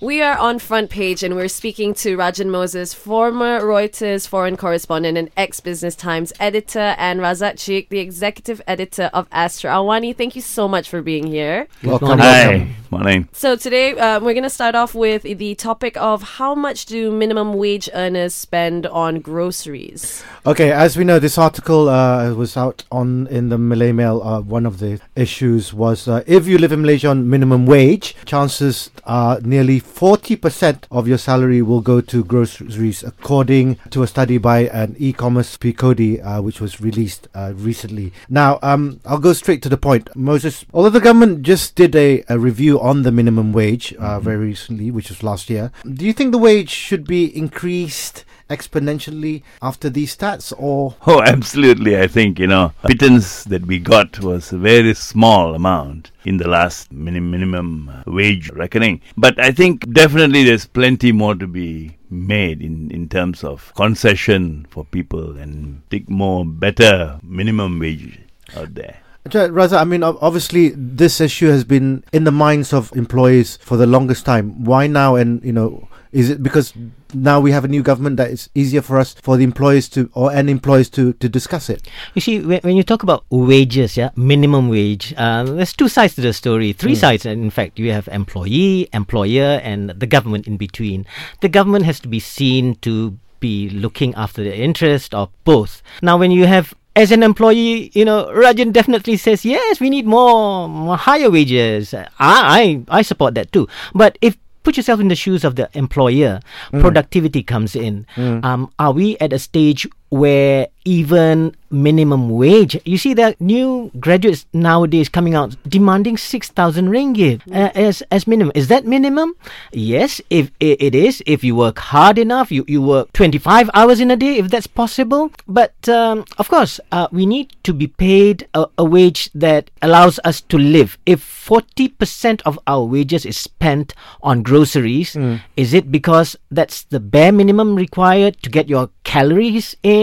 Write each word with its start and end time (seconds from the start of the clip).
We 0.00 0.22
are 0.22 0.38
on 0.38 0.60
front 0.60 0.90
page 0.90 1.24
and 1.24 1.34
we're 1.34 1.48
speaking 1.48 1.92
to 1.94 2.16
Rajan 2.16 2.50
Moses, 2.50 2.94
former 2.94 3.60
Reuters 3.60 4.28
foreign 4.28 4.56
correspondent 4.56 5.18
and 5.18 5.28
ex 5.36 5.58
Business 5.58 5.96
Times 5.96 6.32
editor, 6.38 6.94
and 6.98 7.18
Razak 7.18 7.58
Chik, 7.58 7.88
the 7.88 7.98
executive 7.98 8.62
editor 8.68 9.10
of 9.12 9.26
Astro 9.32 9.72
Awani. 9.72 10.16
Thank 10.16 10.36
you 10.36 10.42
so 10.42 10.68
much 10.68 10.88
for 10.88 11.02
being 11.02 11.26
here. 11.26 11.66
Welcome. 11.82 12.20
Hi, 12.20 12.68
morning. 12.92 13.28
So 13.32 13.56
today 13.56 13.98
uh, 13.98 14.20
we're 14.20 14.34
going 14.34 14.44
to 14.44 14.50
start 14.50 14.76
off 14.76 14.94
with 14.94 15.22
the 15.22 15.56
topic 15.56 15.96
of 15.96 16.22
how 16.22 16.54
much 16.54 16.86
do 16.86 17.10
minimum 17.10 17.54
wage 17.54 17.90
earners 17.92 18.34
spend 18.34 18.86
on 18.86 19.18
groceries? 19.18 20.22
Okay, 20.46 20.70
as 20.70 20.96
we 20.96 21.02
know, 21.02 21.18
this 21.18 21.38
article 21.38 21.88
uh, 21.88 22.32
was 22.34 22.56
out 22.56 22.84
on 22.92 23.26
in 23.26 23.48
the 23.48 23.58
Malay 23.58 23.90
Mail. 23.90 24.22
Uh, 24.22 24.40
one 24.42 24.64
of 24.64 24.78
the 24.78 25.00
issues 25.16 25.74
was 25.74 26.06
uh, 26.06 26.22
if 26.28 26.46
you 26.46 26.56
live 26.56 26.70
in 26.70 26.82
Malaysia 26.82 27.08
on 27.08 27.28
minimum 27.28 27.66
wage, 27.66 28.14
chances 28.24 28.92
are 29.04 29.40
nearly 29.40 29.80
40% 29.88 30.84
of 30.90 31.08
your 31.08 31.18
salary 31.18 31.62
will 31.62 31.80
go 31.80 32.00
to 32.00 32.22
groceries, 32.22 33.02
according 33.02 33.76
to 33.90 34.02
a 34.02 34.06
study 34.06 34.38
by 34.38 34.68
an 34.68 34.94
e-commerce 34.98 35.56
Peabody, 35.56 36.20
uh, 36.20 36.40
which 36.40 36.60
was 36.60 36.80
released 36.80 37.26
uh, 37.34 37.52
recently. 37.56 38.12
Now, 38.28 38.58
um, 38.62 39.00
I'll 39.04 39.18
go 39.18 39.32
straight 39.32 39.62
to 39.62 39.68
the 39.68 39.76
point. 39.76 40.14
Moses, 40.14 40.64
although 40.72 40.90
the 40.90 41.00
government 41.00 41.42
just 41.42 41.74
did 41.74 41.96
a, 41.96 42.22
a 42.28 42.38
review 42.38 42.80
on 42.80 43.02
the 43.02 43.10
minimum 43.10 43.52
wage 43.52 43.92
uh, 43.94 44.20
very 44.20 44.46
recently, 44.48 44.90
which 44.90 45.08
was 45.08 45.22
last 45.22 45.50
year, 45.50 45.72
do 45.84 46.04
you 46.04 46.12
think 46.12 46.32
the 46.32 46.38
wage 46.38 46.70
should 46.70 47.04
be 47.06 47.36
increased? 47.36 48.24
Exponentially 48.48 49.42
after 49.62 49.88
these 49.90 50.16
stats 50.16 50.52
or 50.56 50.94
Oh, 51.06 51.22
absolutely. 51.22 51.98
I 51.98 52.06
think, 52.06 52.38
you 52.38 52.46
know, 52.46 52.72
pittance 52.86 53.44
that 53.44 53.66
we 53.66 53.78
got 53.78 54.20
was 54.20 54.52
a 54.52 54.58
very 54.58 54.94
small 54.94 55.54
amount 55.54 56.10
in 56.24 56.36
the 56.38 56.48
last 56.48 56.92
minim- 56.92 57.30
minimum 57.30 57.88
uh, 57.88 58.02
wage 58.06 58.50
reckoning. 58.50 59.00
But 59.16 59.38
I 59.38 59.50
think 59.52 59.92
definitely 59.92 60.44
there's 60.44 60.66
plenty 60.66 61.12
more 61.12 61.34
to 61.34 61.46
be 61.46 61.96
made 62.10 62.62
in, 62.62 62.90
in 62.90 63.08
terms 63.08 63.44
of 63.44 63.72
concession 63.74 64.66
for 64.70 64.84
people 64.84 65.36
and 65.36 65.82
take 65.90 66.08
more 66.08 66.44
better 66.44 67.18
minimum 67.22 67.78
wage 67.78 68.18
out 68.56 68.74
there. 68.74 68.98
Raza, 69.26 69.78
I 69.78 69.84
mean, 69.84 70.02
obviously, 70.02 70.70
this 70.70 71.20
issue 71.20 71.48
has 71.48 71.64
been 71.64 72.04
in 72.12 72.24
the 72.24 72.32
minds 72.32 72.72
of 72.72 72.94
employees 72.96 73.58
for 73.58 73.76
the 73.76 73.86
longest 73.86 74.24
time. 74.24 74.64
Why 74.64 74.86
now? 74.86 75.16
And 75.16 75.42
you 75.44 75.52
know, 75.52 75.88
is 76.12 76.30
it 76.30 76.42
because 76.42 76.72
now 77.14 77.40
we 77.40 77.52
have 77.52 77.64
a 77.64 77.68
new 77.68 77.82
government 77.82 78.16
that 78.16 78.30
it's 78.30 78.48
easier 78.54 78.82
for 78.82 78.98
us 78.98 79.14
for 79.14 79.36
the 79.36 79.44
employees 79.44 79.88
to 79.90 80.10
or 80.14 80.32
and 80.32 80.48
employees 80.48 80.88
to 80.90 81.12
to 81.14 81.28
discuss 81.28 81.68
it? 81.68 81.86
You 82.14 82.20
see, 82.20 82.40
when, 82.40 82.60
when 82.60 82.76
you 82.76 82.82
talk 82.82 83.02
about 83.02 83.24
wages, 83.30 83.96
yeah, 83.96 84.10
minimum 84.16 84.68
wage, 84.68 85.12
uh, 85.16 85.44
there's 85.44 85.74
two 85.74 85.88
sides 85.88 86.14
to 86.14 86.22
the 86.22 86.32
story. 86.32 86.72
Three 86.72 86.94
sides, 86.94 87.26
in 87.26 87.50
fact. 87.50 87.78
You 87.78 87.92
have 87.92 88.08
employee, 88.08 88.88
employer, 88.92 89.60
and 89.62 89.90
the 89.90 90.06
government 90.06 90.46
in 90.46 90.56
between. 90.56 91.04
The 91.42 91.48
government 91.48 91.84
has 91.84 92.00
to 92.00 92.08
be 92.08 92.20
seen 92.20 92.76
to 92.76 93.18
be 93.40 93.70
looking 93.70 94.14
after 94.14 94.42
the 94.42 94.56
interest 94.56 95.14
of 95.14 95.30
both. 95.44 95.82
Now, 96.02 96.18
when 96.18 96.30
you 96.30 96.46
have 96.46 96.74
as 96.98 97.12
an 97.12 97.22
employee, 97.22 97.90
you 97.94 98.04
know, 98.04 98.26
Rajan 98.34 98.72
definitely 98.72 99.16
says 99.16 99.44
yes. 99.44 99.78
We 99.80 99.88
need 99.88 100.06
more, 100.06 100.68
more 100.68 100.96
higher 100.96 101.30
wages. 101.30 101.94
I, 101.94 102.08
I, 102.18 102.84
I 102.88 103.02
support 103.02 103.34
that 103.34 103.52
too. 103.52 103.68
But 103.94 104.18
if 104.20 104.36
put 104.64 104.76
yourself 104.76 105.00
in 105.00 105.08
the 105.08 105.14
shoes 105.16 105.44
of 105.44 105.54
the 105.56 105.70
employer, 105.72 106.40
productivity 106.70 107.42
comes 107.42 107.74
in. 107.76 108.04
Um, 108.44 108.70
are 108.78 108.92
we 108.92 109.16
at 109.18 109.32
a 109.32 109.38
stage 109.38 109.86
where 110.10 110.68
even 110.84 111.54
minimum 111.70 112.30
wage? 112.30 112.80
You 112.86 112.96
see, 112.96 113.12
there 113.12 113.28
are 113.28 113.34
new 113.40 113.90
graduates 114.00 114.46
nowadays 114.54 115.08
coming 115.10 115.34
out 115.34 115.54
demanding 115.68 116.16
six 116.16 116.48
thousand 116.48 116.88
ringgit 116.88 117.42
uh, 117.52 117.70
as 117.74 118.02
as 118.10 118.26
minimum. 118.26 118.52
Is 118.54 118.68
that 118.68 118.86
minimum? 118.86 119.34
Yes, 119.72 120.20
if 120.30 120.50
it 120.60 120.94
is, 120.94 121.22
if 121.26 121.44
you 121.44 121.54
work 121.54 121.78
hard 121.78 122.16
enough, 122.16 122.50
you 122.50 122.64
you 122.68 122.80
work 122.80 123.12
twenty 123.12 123.36
five 123.36 123.68
hours 123.74 124.00
in 124.00 124.10
a 124.10 124.16
day, 124.16 124.38
if 124.38 124.48
that's 124.48 124.66
possible. 124.66 125.30
But 125.46 125.76
um, 125.88 126.24
of 126.38 126.48
course, 126.48 126.80
uh, 126.90 127.08
we 127.12 127.26
need 127.26 127.52
to 127.64 127.74
be 127.74 127.86
paid 127.86 128.48
a, 128.54 128.66
a 128.78 128.84
wage 128.84 129.30
that 129.34 129.70
allows 129.82 130.18
us 130.24 130.40
to 130.48 130.56
live. 130.56 130.96
If 131.04 131.20
forty 131.20 131.88
percent 131.88 132.40
of 132.46 132.58
our 132.66 132.84
wages 132.84 133.26
is 133.26 133.36
spent 133.36 133.92
on 134.22 134.42
groceries, 134.42 135.16
is 135.56 135.74
it 135.74 135.92
because 135.92 136.36
that's 136.50 136.84
the 136.84 137.00
bare 137.00 137.32
minimum 137.32 137.76
required 137.76 138.40
to 138.42 138.48
get 138.48 138.68
your 138.68 138.88
calories 139.04 139.76
in, 139.82 139.97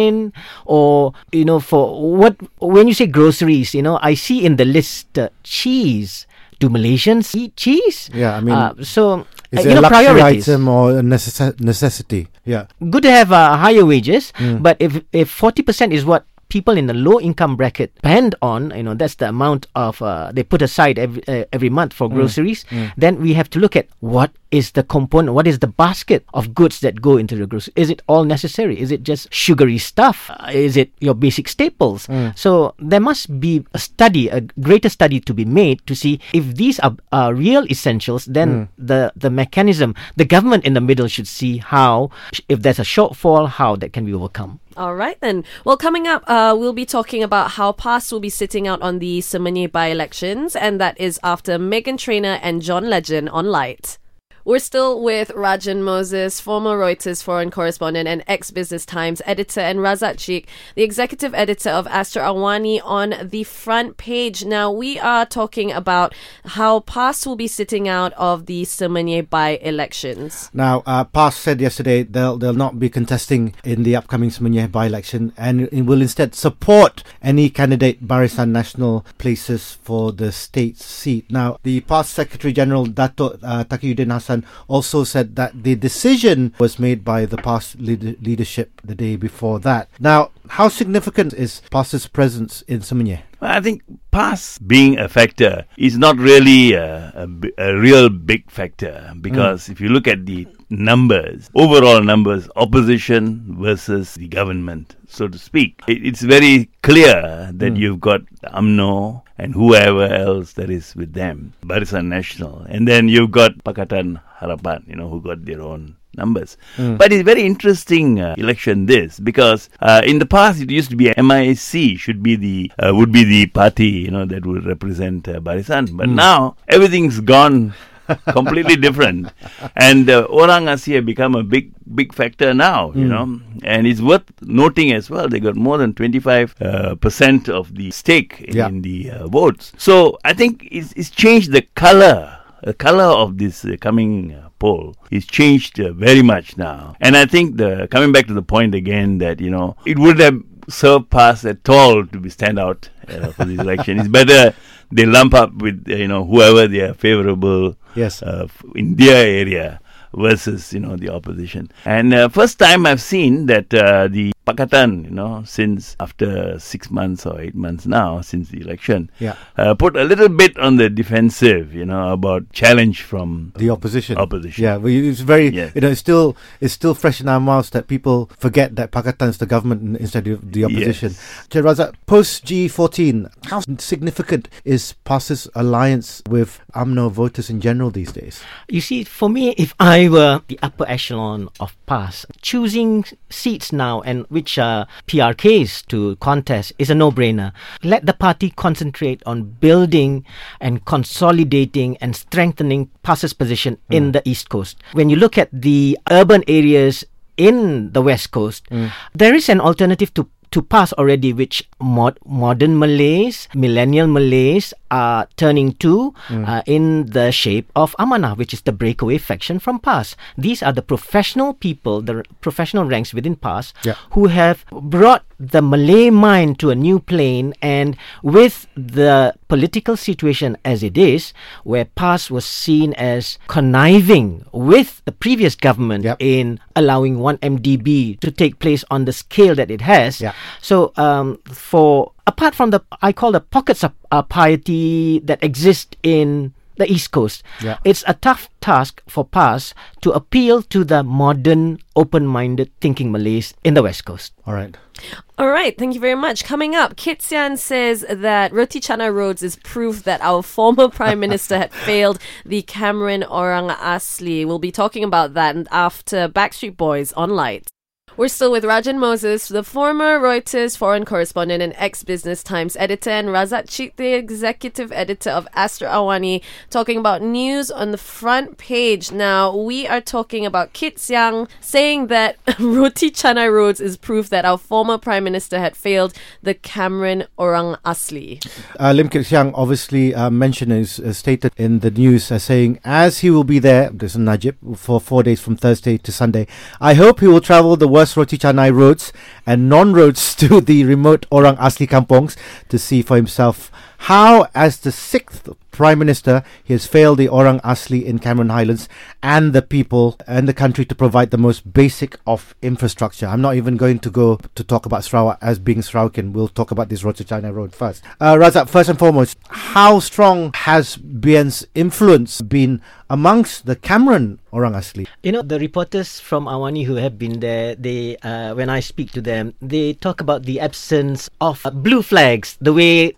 or 0.65 1.13
you 1.31 1.45
know, 1.45 1.59
for 1.59 1.95
what 2.17 2.35
when 2.59 2.87
you 2.87 2.93
say 2.93 3.07
groceries, 3.07 3.73
you 3.73 3.81
know, 3.81 3.99
I 4.01 4.13
see 4.15 4.43
in 4.45 4.55
the 4.55 4.65
list 4.65 5.17
uh, 5.17 5.29
cheese. 5.43 6.25
Do 6.55 6.71
Malaysians 6.71 7.35
eat 7.35 7.59
cheese? 7.59 8.07
Yeah, 8.15 8.37
I 8.37 8.39
mean, 8.39 8.55
uh, 8.55 8.71
so 8.79 9.27
uh, 9.27 9.59
Is 9.59 9.67
you 9.67 9.71
it 9.71 9.71
a 9.71 9.75
know 9.75 9.91
luxury 9.91 10.07
priorities 10.15 10.47
item 10.47 10.71
or 10.71 10.95
a 10.99 11.03
necess- 11.03 11.59
necessity? 11.59 12.31
Yeah. 12.47 12.71
good 12.79 13.03
to 13.03 13.11
have 13.11 13.35
uh, 13.35 13.59
higher 13.59 13.83
wages, 13.83 14.31
but 14.63 14.79
if 14.79 15.03
if 15.11 15.27
forty 15.27 15.67
percent 15.67 15.91
is 15.91 16.07
what 16.07 16.23
people 16.49 16.77
in 16.77 16.85
the 16.87 16.93
low 16.93 17.19
income 17.19 17.55
bracket 17.55 17.91
spend 17.97 18.35
on, 18.41 18.71
you 18.75 18.83
know, 18.83 18.93
that's 18.93 19.15
the 19.15 19.29
amount 19.29 19.67
of 19.75 20.01
uh, 20.01 20.31
they 20.33 20.43
put 20.43 20.61
aside 20.61 20.99
every 20.99 21.21
uh, 21.27 21.45
every 21.51 21.69
month 21.69 21.93
for 21.93 22.07
groceries. 22.09 22.65
Then 22.97 23.19
we 23.21 23.33
have 23.33 23.49
to 23.51 23.59
look 23.59 23.75
at 23.75 23.87
what 23.99 24.31
is 24.51 24.71
the 24.71 24.83
component, 24.83 25.33
what 25.35 25.47
is 25.47 25.59
the 25.59 25.67
basket 25.67 26.23
of 26.33 26.55
goods 26.55 26.79
that 26.79 27.01
go 27.01 27.17
into 27.17 27.35
the 27.35 27.45
grocery. 27.45 27.73
Is 27.75 27.89
it 27.89 28.01
all 28.07 28.23
necessary? 28.23 28.79
Is 28.79 28.91
it 28.91 29.03
just 29.03 29.27
sugary 29.33 29.77
stuff? 29.77 30.29
Uh, 30.31 30.51
is 30.53 30.77
it 30.77 30.91
your 30.99 31.13
basic 31.13 31.47
staples? 31.49 32.07
So 32.35 32.73
there 32.79 33.01
must 33.01 33.39
be 33.39 33.65
a 33.73 33.79
study, 33.79 34.29
a 34.29 34.41
greater 34.61 34.87
study 34.89 35.19
to 35.21 35.33
be 35.33 35.43
made 35.43 35.85
to 35.87 35.95
see 35.95 36.19
if 36.33 36.55
these 36.55 36.79
are, 36.79 36.95
are 37.11 37.33
real 37.33 37.65
essentials. 37.67 38.25
Then 38.25 38.69
the 38.77 39.11
the 39.15 39.29
mechanism, 39.29 39.95
the 40.15 40.25
government 40.25 40.63
in 40.63 40.73
the 40.73 40.81
middle 40.81 41.07
should 41.07 41.27
see 41.27 41.57
how, 41.57 42.11
if 42.47 42.61
there's 42.61 42.79
a 42.79 42.87
shortfall, 42.87 43.49
how 43.49 43.75
that 43.77 43.91
can 43.91 44.05
be 44.05 44.13
overcome. 44.13 44.59
All 44.77 44.95
right 44.95 45.17
then. 45.21 45.45
Well, 45.63 45.77
coming 45.77 46.05
up, 46.05 46.23
uh, 46.27 46.53
we'll 46.57 46.73
be 46.73 46.85
talking 46.85 47.23
about 47.23 47.51
how 47.51 47.71
PAS 47.71 48.11
will 48.11 48.19
be 48.19 48.29
sitting 48.29 48.67
out 48.67 48.81
on 48.81 48.99
the 48.99 49.19
Semenyih 49.19 49.71
by-elections, 49.71 50.53
and 50.53 50.81
that 50.81 50.99
is 50.99 51.17
after 51.23 51.57
Meghan 51.57 51.97
Trainor 51.97 52.39
and 52.41 52.61
John 52.61 52.89
Legend 52.89 53.29
on 53.29 53.45
Lite. 53.45 53.97
We're 54.47 54.59
still 54.59 55.01
with 55.01 55.29
Rajan 55.29 55.81
Moses, 55.81 56.39
former 56.39 56.77
Reuters 56.77 57.23
foreign 57.23 57.49
correspondent 57.49 58.07
and 58.07 58.23
ex 58.27 58.51
Business 58.51 58.85
Times 58.85 59.19
editor, 59.25 59.59
and 59.59 59.79
Razak 59.79 60.19
Chik, 60.19 60.45
the 60.75 60.83
executive 60.83 61.33
editor 61.33 61.71
of 61.71 61.87
Astro 61.87 62.21
Awani, 62.21 62.79
on 62.85 63.15
the 63.23 63.41
front 63.43 63.97
page. 63.97 64.45
Now, 64.45 64.69
we 64.69 64.99
are 64.99 65.25
talking 65.25 65.71
about 65.71 66.13
how 66.45 66.81
PAS 66.81 67.25
will 67.25 67.35
be 67.35 67.47
sitting 67.47 67.87
out 67.87 68.13
of 68.13 68.45
the 68.45 68.65
Semenyih 68.65 69.27
by 69.31 69.57
elections. 69.63 70.51
Now, 70.53 70.83
uh, 70.85 71.05
PAS 71.05 71.37
said 71.37 71.59
yesterday 71.59 72.03
they'll 72.03 72.37
they'll 72.37 72.53
not 72.53 72.77
be 72.77 72.87
contesting 72.87 73.55
in 73.63 73.81
the 73.81 73.95
upcoming 73.95 74.29
Semenyih 74.29 74.71
by-election 74.71 75.33
and 75.37 75.71
will 75.87 76.03
instead 76.03 76.35
support 76.35 77.03
any 77.23 77.49
candidate 77.49 78.07
Barisan 78.07 78.51
Nasional 78.51 79.05
places 79.17 79.79
for 79.81 80.11
the 80.11 80.31
state 80.31 80.77
seat. 80.77 81.31
Now, 81.31 81.57
the 81.63 81.81
PAS 81.81 82.09
Secretary 82.09 82.53
General 82.53 82.85
Dato 82.85 83.39
uh, 83.41 83.63
Taqiyuddin 83.63 84.13
Hassan 84.13 84.34
also 84.67 85.03
said 85.03 85.35
that 85.35 85.63
the 85.63 85.75
decision 85.75 86.53
was 86.59 86.79
made 86.79 87.05
by 87.05 87.25
the 87.25 87.37
PAS 87.37 87.75
lead- 87.79 88.17
leadership 88.25 88.81
the 88.83 88.95
day 88.95 89.15
before 89.15 89.59
that. 89.59 89.89
Now, 89.99 90.31
how 90.49 90.67
significant 90.67 91.33
is 91.33 91.61
PAS's 91.71 92.07
presence 92.07 92.63
in 92.63 92.79
Semenyih? 92.81 93.21
I 93.41 93.61
think 93.61 93.83
PAS 94.11 94.57
being 94.59 94.97
a 94.97 95.07
factor 95.07 95.65
is 95.77 95.97
not 95.97 96.17
really 96.17 96.73
a, 96.73 97.13
a, 97.15 97.27
a 97.57 97.77
real 97.77 98.09
big 98.09 98.49
factor 98.49 99.13
because 99.21 99.67
mm. 99.67 99.71
if 99.71 99.81
you 99.81 99.89
look 99.89 100.07
at 100.07 100.25
the 100.25 100.47
numbers, 100.69 101.49
overall 101.53 102.01
numbers, 102.01 102.49
opposition 102.55 103.55
versus 103.59 104.15
the 104.15 104.27
government, 104.27 104.95
so 105.07 105.27
to 105.27 105.37
speak, 105.37 105.81
it, 105.87 106.05
it's 106.05 106.21
very 106.21 106.69
clear 106.81 107.51
that 107.53 107.73
mm. 107.73 107.77
you've 107.77 107.99
got 107.99 108.21
UMNO 108.45 109.21
and 109.37 109.53
whoever 109.53 110.05
else 110.05 110.53
that 110.53 110.69
is 110.69 110.95
with 110.95 111.13
them, 111.13 111.53
Barisan 111.63 112.07
Nasional, 112.07 112.65
and 112.69 112.87
then 112.87 113.09
you've 113.09 113.31
got 113.31 113.63
Pakatan 113.63 114.21
Harapan, 114.39 114.87
you 114.87 114.95
know, 114.95 115.09
who 115.09 115.21
got 115.21 115.45
their 115.45 115.61
own 115.61 115.95
numbers. 116.17 116.57
But 116.97 117.11
it's 117.11 117.23
very 117.23 117.43
interesting 117.43 118.19
uh, 118.19 118.35
election 118.37 118.85
this 118.85 119.19
because 119.19 119.69
uh, 119.81 120.01
in 120.05 120.19
the 120.19 120.25
past 120.25 120.61
it 120.61 120.69
used 120.69 120.89
to 120.91 120.95
be 120.95 121.13
MIC 121.17 121.99
should 121.99 122.23
be 122.23 122.35
the 122.35 122.71
uh, 122.79 122.93
would 122.95 123.11
be 123.11 123.23
the 123.23 123.47
party 123.47 123.87
you 123.87 124.11
know 124.11 124.25
that 124.25 124.45
would 124.45 124.65
represent 124.65 125.27
uh, 125.27 125.39
Barisan, 125.39 125.95
but 125.95 126.07
now 126.09 126.55
everything's 126.67 127.19
gone. 127.19 127.73
completely 128.37 128.75
different 128.75 129.27
and 129.75 130.09
uh, 130.09 130.21
orang 130.29 130.65
asli 130.73 130.93
have 130.95 131.05
become 131.05 131.35
a 131.35 131.43
big 131.43 131.71
big 131.99 132.13
factor 132.13 132.53
now 132.53 132.91
you 132.93 133.05
know 133.05 133.39
and 133.63 133.87
it's 133.87 134.01
worth 134.01 134.25
noting 134.41 134.91
as 134.93 135.09
well 135.09 135.27
they 135.27 135.39
got 135.39 135.55
more 135.55 135.77
than 135.77 135.93
25 135.93 136.55
uh, 136.61 136.95
percent 136.95 137.49
of 137.49 137.73
the 137.75 137.89
stake 137.91 138.41
in, 138.41 138.55
Yeah. 138.55 138.67
in 138.67 138.81
the 138.81 139.11
uh, 139.11 139.27
votes 139.27 139.71
so 139.77 140.17
i 140.23 140.33
think 140.33 140.67
it's, 140.71 140.91
it's 140.93 141.09
changed 141.09 141.51
the 141.51 141.63
color 141.75 142.37
the 142.63 142.73
color 142.73 143.03
of 143.23 143.37
this 143.37 143.63
uh, 143.65 143.75
coming 143.79 144.33
uh, 144.33 144.49
poll 144.57 144.95
is 145.11 145.25
changed 145.27 145.79
uh, 145.79 145.91
very 145.91 146.23
much 146.23 146.57
now. 146.57 146.95
And 146.99 147.15
I 147.15 147.25
think 147.27 147.57
the 147.57 147.87
coming 147.91 148.11
back 148.11 148.25
to 148.27 148.33
the 148.33 148.41
point 148.41 148.73
again 148.73 149.19
that 149.19 149.39
you 149.39 149.51
know 149.51 149.75
it 149.85 149.99
would 149.99 150.17
have 150.19 150.41
served 150.67 151.11
PAS 151.11 151.45
at 151.45 151.67
all 151.69 152.05
to 152.07 152.17
be 152.19 152.29
stand 152.31 152.57
out 152.57 152.89
uh, 153.07 153.27
for 153.33 153.45
this 153.45 153.59
election. 153.59 153.99
It's 153.99 154.07
better 154.07 154.55
they 154.91 155.05
lump 155.05 155.35
up 155.35 155.53
with 155.61 155.85
uh, 155.87 155.93
you 155.95 156.07
know 156.07 156.25
whoever 156.25 156.65
they 156.67 156.81
are 156.81 156.95
favorable 156.95 157.75
Yes. 157.95 158.21
uh, 158.21 158.45
f- 158.45 158.63
in 158.75 158.95
their 158.95 159.25
area 159.25 159.79
versus 160.13 160.71
you 160.73 160.79
know 160.79 160.95
the 160.95 161.09
opposition. 161.09 161.71
And 161.85 162.13
uh, 162.13 162.29
first 162.29 162.59
time 162.59 162.85
I've 162.85 163.01
seen 163.01 163.47
that 163.47 163.73
uh, 163.73 164.07
the 164.07 164.31
Pakatan, 164.45 165.05
you 165.05 165.11
know, 165.11 165.43
since 165.45 165.95
after 165.99 166.59
six 166.59 166.91
months 166.91 167.25
or 167.25 167.41
eight 167.41 167.55
months 167.55 167.85
now 167.85 168.21
since 168.21 168.49
the 168.49 168.61
election, 168.61 169.09
Yeah. 169.19 169.35
uh, 169.57 169.73
put 169.73 169.95
a 169.97 170.03
little 170.03 170.29
bit 170.29 170.57
on 170.59 170.77
the 170.77 170.89
defensive, 170.89 171.73
you 171.73 171.85
know, 171.85 172.13
about 172.13 172.51
challenge 172.53 173.01
from 173.01 173.51
The 173.57 173.69
opposition. 173.69 174.17
Opposition. 174.17 174.63
Yeah, 174.63 174.77
well, 174.77 174.93
it's 174.93 175.21
very. 175.21 175.49
Yes. 175.49 175.71
You 175.75 175.81
know, 175.81 175.89
it's 175.89 175.99
still 175.99 176.37
it's 176.61 176.73
still 176.73 176.93
fresh 176.93 177.19
in 177.21 177.27
our 177.27 177.39
mouths 177.39 177.71
that 177.71 177.87
people 177.87 178.29
forget 178.37 178.75
that 178.75 178.91
Pakatan 178.91 179.29
is 179.29 179.37
the 179.39 179.45
government 179.45 179.97
instead 179.97 180.27
of 180.27 180.51
the 180.51 180.65
opposition. 180.65 181.11
Yes. 181.11 181.47
Chair 181.49 181.63
Razak, 181.63 181.95
post 182.05 182.45
G14, 182.45 183.29
how 183.49 183.61
significant 183.79 184.49
is 184.63 184.93
PAS's 185.05 185.47
alliance 185.55 186.21
with 186.29 186.59
UMNO 186.75 187.09
voters 187.11 187.49
in 187.49 187.61
general 187.61 187.89
these 187.89 188.11
days? 188.11 188.41
You 188.69 188.81
see, 188.81 189.03
for 189.03 189.29
me, 189.29 189.55
if 189.57 189.73
I 189.79 190.09
were 190.09 190.41
the 190.47 190.59
upper 190.61 190.85
echelon 190.87 191.49
of 191.59 191.75
PAS, 191.85 192.25
choosing 192.41 193.05
seats 193.29 193.71
now 193.71 194.01
and 194.01 194.25
which 194.35 194.59
uh, 194.59 194.83
are 194.83 194.87
PRKs 195.07 195.87
to 195.87 196.17
contest 196.17 196.73
is 196.77 196.89
a 196.91 196.95
no-brainer. 196.95 197.53
Let 197.81 198.05
the 198.05 198.11
party 198.11 198.51
concentrate 198.51 199.23
on 199.25 199.55
building 199.63 200.25
and 200.59 200.83
consolidating 200.83 201.95
and 202.03 202.13
strengthening 202.13 202.91
PAS's 203.01 203.31
position 203.31 203.79
in 203.89 204.11
hmm. 204.11 204.11
the 204.11 204.21
East 204.27 204.49
Coast. 204.49 204.75
When 204.91 205.09
you 205.09 205.15
look 205.15 205.37
at 205.37 205.47
the 205.55 205.97
urban 206.11 206.43
areas 206.49 207.07
in 207.37 207.93
the 207.93 208.01
West 208.01 208.31
Coast, 208.31 208.67
hmm. 208.67 208.87
there 209.13 209.33
is 209.33 209.47
an 209.47 209.61
alternative 209.61 210.13
to 210.15 210.27
to 210.55 210.63
PAS 210.63 210.93
already, 210.95 211.33
which 211.35 211.67
mod- 211.83 212.17
modern 212.25 212.79
Malays, 212.79 213.49
millennial 213.53 214.07
Malays 214.07 214.73
are 214.89 215.27
turning 215.35 215.73
to 215.83 216.15
uh, 216.31 216.61
in 216.65 217.07
the 217.11 217.29
shape 217.31 217.67
of 217.75 217.91
Amanah, 217.99 218.37
which 218.37 218.53
is 218.53 218.61
the 218.61 218.71
breakaway 218.71 219.17
faction 219.19 219.59
from 219.59 219.79
PAS. 219.79 220.15
These 220.37 220.63
are 220.63 220.71
the 220.71 220.81
professional 220.81 221.53
people, 221.53 221.99
the 222.01 222.15
r- 222.17 222.23
professional 222.39 222.85
ranks 222.85 223.13
within 223.13 223.35
PAS, 223.35 223.73
Yeah. 223.83 223.95
who 224.15 224.27
have 224.31 224.63
brought 224.71 225.25
the 225.39 225.61
Malay 225.61 226.09
mind 226.09 226.59
to 226.59 226.69
a 226.69 226.75
new 226.75 226.99
plane. 226.99 227.53
And 227.61 227.97
with 228.23 228.67
the 228.75 229.33
political 229.47 229.97
situation 229.97 230.57
as 230.65 230.81
it 230.83 230.97
is, 230.97 231.33
where 231.63 231.85
PAS 231.85 232.31
was 232.31 232.45
seen 232.45 232.93
as 232.93 233.37
conniving 233.47 234.45
with 234.51 235.01
the 235.05 235.11
previous 235.11 235.55
government 235.55 236.03
Yep. 236.05 236.17
in 236.19 236.59
allowing 236.75 237.17
1MDB 237.17 238.19
to 238.21 238.31
take 238.31 238.59
place 238.59 238.83
on 238.89 239.05
the 239.05 239.13
scale 239.13 239.55
that 239.55 239.69
it 239.69 239.81
has. 239.81 240.21
Yeah. 240.21 240.33
So, 240.61 240.91
um, 240.97 241.39
for 241.45 242.11
apart 242.27 242.55
from 242.55 242.71
the, 242.71 242.81
I 243.01 243.11
call 243.13 243.31
the 243.31 243.39
pockets 243.41 243.83
of 243.83 243.93
uh, 244.11 244.23
piety 244.23 245.19
that 245.19 245.43
exist 245.43 245.95
in 246.01 246.53
the 246.77 246.91
East 246.91 247.11
Coast, 247.11 247.43
Yeah. 247.61 247.77
it's 247.83 248.03
a 248.07 248.13
tough 248.13 248.49
task 248.61 249.01
for 249.07 249.23
PAS 249.25 249.73
to 250.01 250.11
appeal 250.11 250.61
to 250.63 250.83
the 250.83 251.03
modern, 251.03 251.79
open-minded 251.95 252.71
thinking 252.81 253.11
Malays 253.11 253.53
in 253.63 253.73
the 253.73 253.83
West 253.83 254.05
Coast. 254.05 254.33
All 254.45 254.53
right. 254.53 254.75
All 255.37 255.49
right, 255.49 255.77
thank 255.77 255.93
you 255.93 255.99
very 255.99 256.15
much. 256.15 256.43
Coming 256.45 256.73
up, 256.75 256.95
Kit 256.95 257.21
Siang 257.21 257.57
says 257.57 258.05
that 258.09 258.53
Roti 258.53 258.79
Canai 258.79 259.13
Roads 259.13 259.43
is 259.43 259.57
proof 259.57 260.03
that 260.03 260.21
our 260.21 260.41
former 260.55 260.87
Prime 260.87 261.19
Minister 261.19 261.57
had 261.57 261.73
failed 261.85 262.19
the 262.45 262.61
Cameron 262.61 263.23
Orang 263.23 263.67
Asli. 263.69 264.45
We'll 264.45 264.59
be 264.59 264.71
talking 264.71 265.03
about 265.03 265.33
that 265.33 265.55
after 265.71 266.29
Backstreet 266.29 266.77
Boys 266.77 267.11
on 267.13 267.31
Lite. 267.31 267.67
We're 268.17 268.29
still 268.29 268.49
with 268.49 268.63
Rajan 268.63 268.97
Moses, 268.97 269.49
the 269.49 269.61
former 269.61 270.17
Reuters 270.17 270.77
foreign 270.77 271.03
correspondent 271.03 271.61
and 271.61 271.73
ex 271.75 272.01
Business 272.01 272.43
Times 272.43 272.77
editor, 272.77 273.09
and 273.09 273.27
Razak 273.27 273.67
Chik, 273.67 273.97
the 273.97 274.13
executive 274.13 274.89
editor 274.93 275.31
of 275.31 275.49
Astro 275.53 275.89
Awani, 275.89 276.41
talking 276.69 276.97
about 276.97 277.21
news 277.21 277.69
on 277.69 277.91
the 277.91 277.97
front 277.97 278.57
page. 278.57 279.11
Now, 279.11 279.53
we 279.53 279.85
are 279.85 279.99
talking 279.99 280.45
about 280.45 280.71
Kit 280.71 280.97
Siang 280.97 281.49
saying 281.59 282.07
that 282.07 282.37
Roti 282.57 283.11
Canai 283.11 283.51
Roads 283.51 283.81
is 283.81 283.97
proof 283.97 284.29
that 284.29 284.45
our 284.45 284.57
former 284.57 284.97
Prime 284.97 285.25
Minister 285.25 285.59
had 285.59 285.75
failed 285.75 286.13
the 286.41 286.53
Cameron 286.53 287.25
Orang 287.37 287.75
Asli. 287.83 288.41
Uh, 288.79 288.93
Lim 288.93 289.09
Kit 289.09 289.25
Siang 289.25 289.53
obviously 289.53 290.15
uh, 290.15 290.29
mentioned 290.29 290.71
is 290.71 291.01
uh, 291.01 291.11
stated 291.11 291.51
in 291.57 291.79
the 291.79 291.91
news 291.91 292.31
as 292.31 292.45
saying, 292.45 292.79
as 292.85 293.19
he 293.19 293.29
will 293.29 293.43
be 293.43 293.59
there, 293.59 293.89
this 293.89 294.13
is 294.13 294.19
Najib, 294.19 294.55
for 294.77 295.01
four 295.01 295.21
days 295.21 295.41
from 295.41 295.57
Thursday 295.57 295.97
to 295.97 296.13
Sunday. 296.13 296.47
I 296.79 296.93
hope 296.93 297.19
he 297.19 297.27
will 297.27 297.41
travel 297.41 297.75
the 297.75 297.89
worst 297.89 298.04
Roti 298.13 298.37
Canai 298.37 298.69
roads 298.73 299.13
and 299.45 299.69
non-roads 299.69 300.35
to 300.41 300.61
the 300.61 300.83
remote 300.83 301.25
Orang 301.31 301.55
Asli 301.57 301.87
kampongs 301.87 302.35
to 302.69 302.77
see 302.77 303.01
for 303.01 303.15
himself 303.15 303.71
how, 304.05 304.45
as 304.53 304.81
the 304.81 304.91
sixth 304.91 305.49
Prime 305.75 305.99
Minister, 305.99 306.41
he 306.63 306.73
has 306.73 306.87
failed 306.87 307.17
the 307.17 307.27
Orang 307.27 307.59
Asli 307.59 308.05
in 308.05 308.19
Cameron 308.19 308.47
Highlands 308.47 308.87
and 309.21 309.51
the 309.51 309.61
people 309.61 310.15
and 310.25 310.47
the 310.47 310.53
country 310.53 310.85
to 310.85 310.95
provide 310.95 311.31
the 311.31 311.37
most 311.37 311.73
basic 311.73 312.17
of 312.25 312.55
infrastructure. 312.61 313.25
I'm 313.27 313.41
not 313.41 313.55
even 313.55 313.75
going 313.75 313.99
to 313.99 314.09
go 314.09 314.39
to 314.55 314.63
talk 314.63 314.85
about 314.85 315.03
Sarawak 315.03 315.37
as 315.41 315.59
being 315.59 315.79
Sarawakian. 315.79 316.31
We'll 316.31 316.47
talk 316.47 316.71
about 316.71 316.87
this 316.87 317.03
Roti 317.03 317.25
Canai 317.25 317.53
Road 317.53 317.75
first. 317.75 318.03
Uh, 318.21 318.35
Razak, 318.35 318.69
first 318.69 318.89
and 318.89 318.97
foremost, 318.97 319.37
how 319.49 319.99
strong 319.99 320.51
has 320.55 320.95
BN's 320.95 321.67
influence 321.75 322.41
been 322.41 322.81
amongst 323.09 323.65
the 323.65 323.75
Cameron 323.75 324.39
Orang 324.53 324.73
Asli? 324.73 325.07
You 325.23 325.33
know, 325.33 325.41
the 325.41 325.59
reporters 325.59 326.21
from 326.21 326.45
Awani 326.45 326.85
who 326.85 326.95
have 326.95 327.19
been 327.19 327.41
there, 327.41 327.75
they, 327.75 328.15
uh, 328.23 328.55
when 328.55 328.69
I 328.69 328.79
speak 328.79 329.11
to 329.11 329.21
them, 329.21 329.53
they 329.61 329.91
talk 329.91 330.21
about 330.21 330.43
the 330.43 330.61
absence 330.61 331.29
of 331.41 331.65
uh, 331.65 331.71
blue 331.71 332.01
flags. 332.01 332.57
The 332.61 332.71
way, 332.71 333.13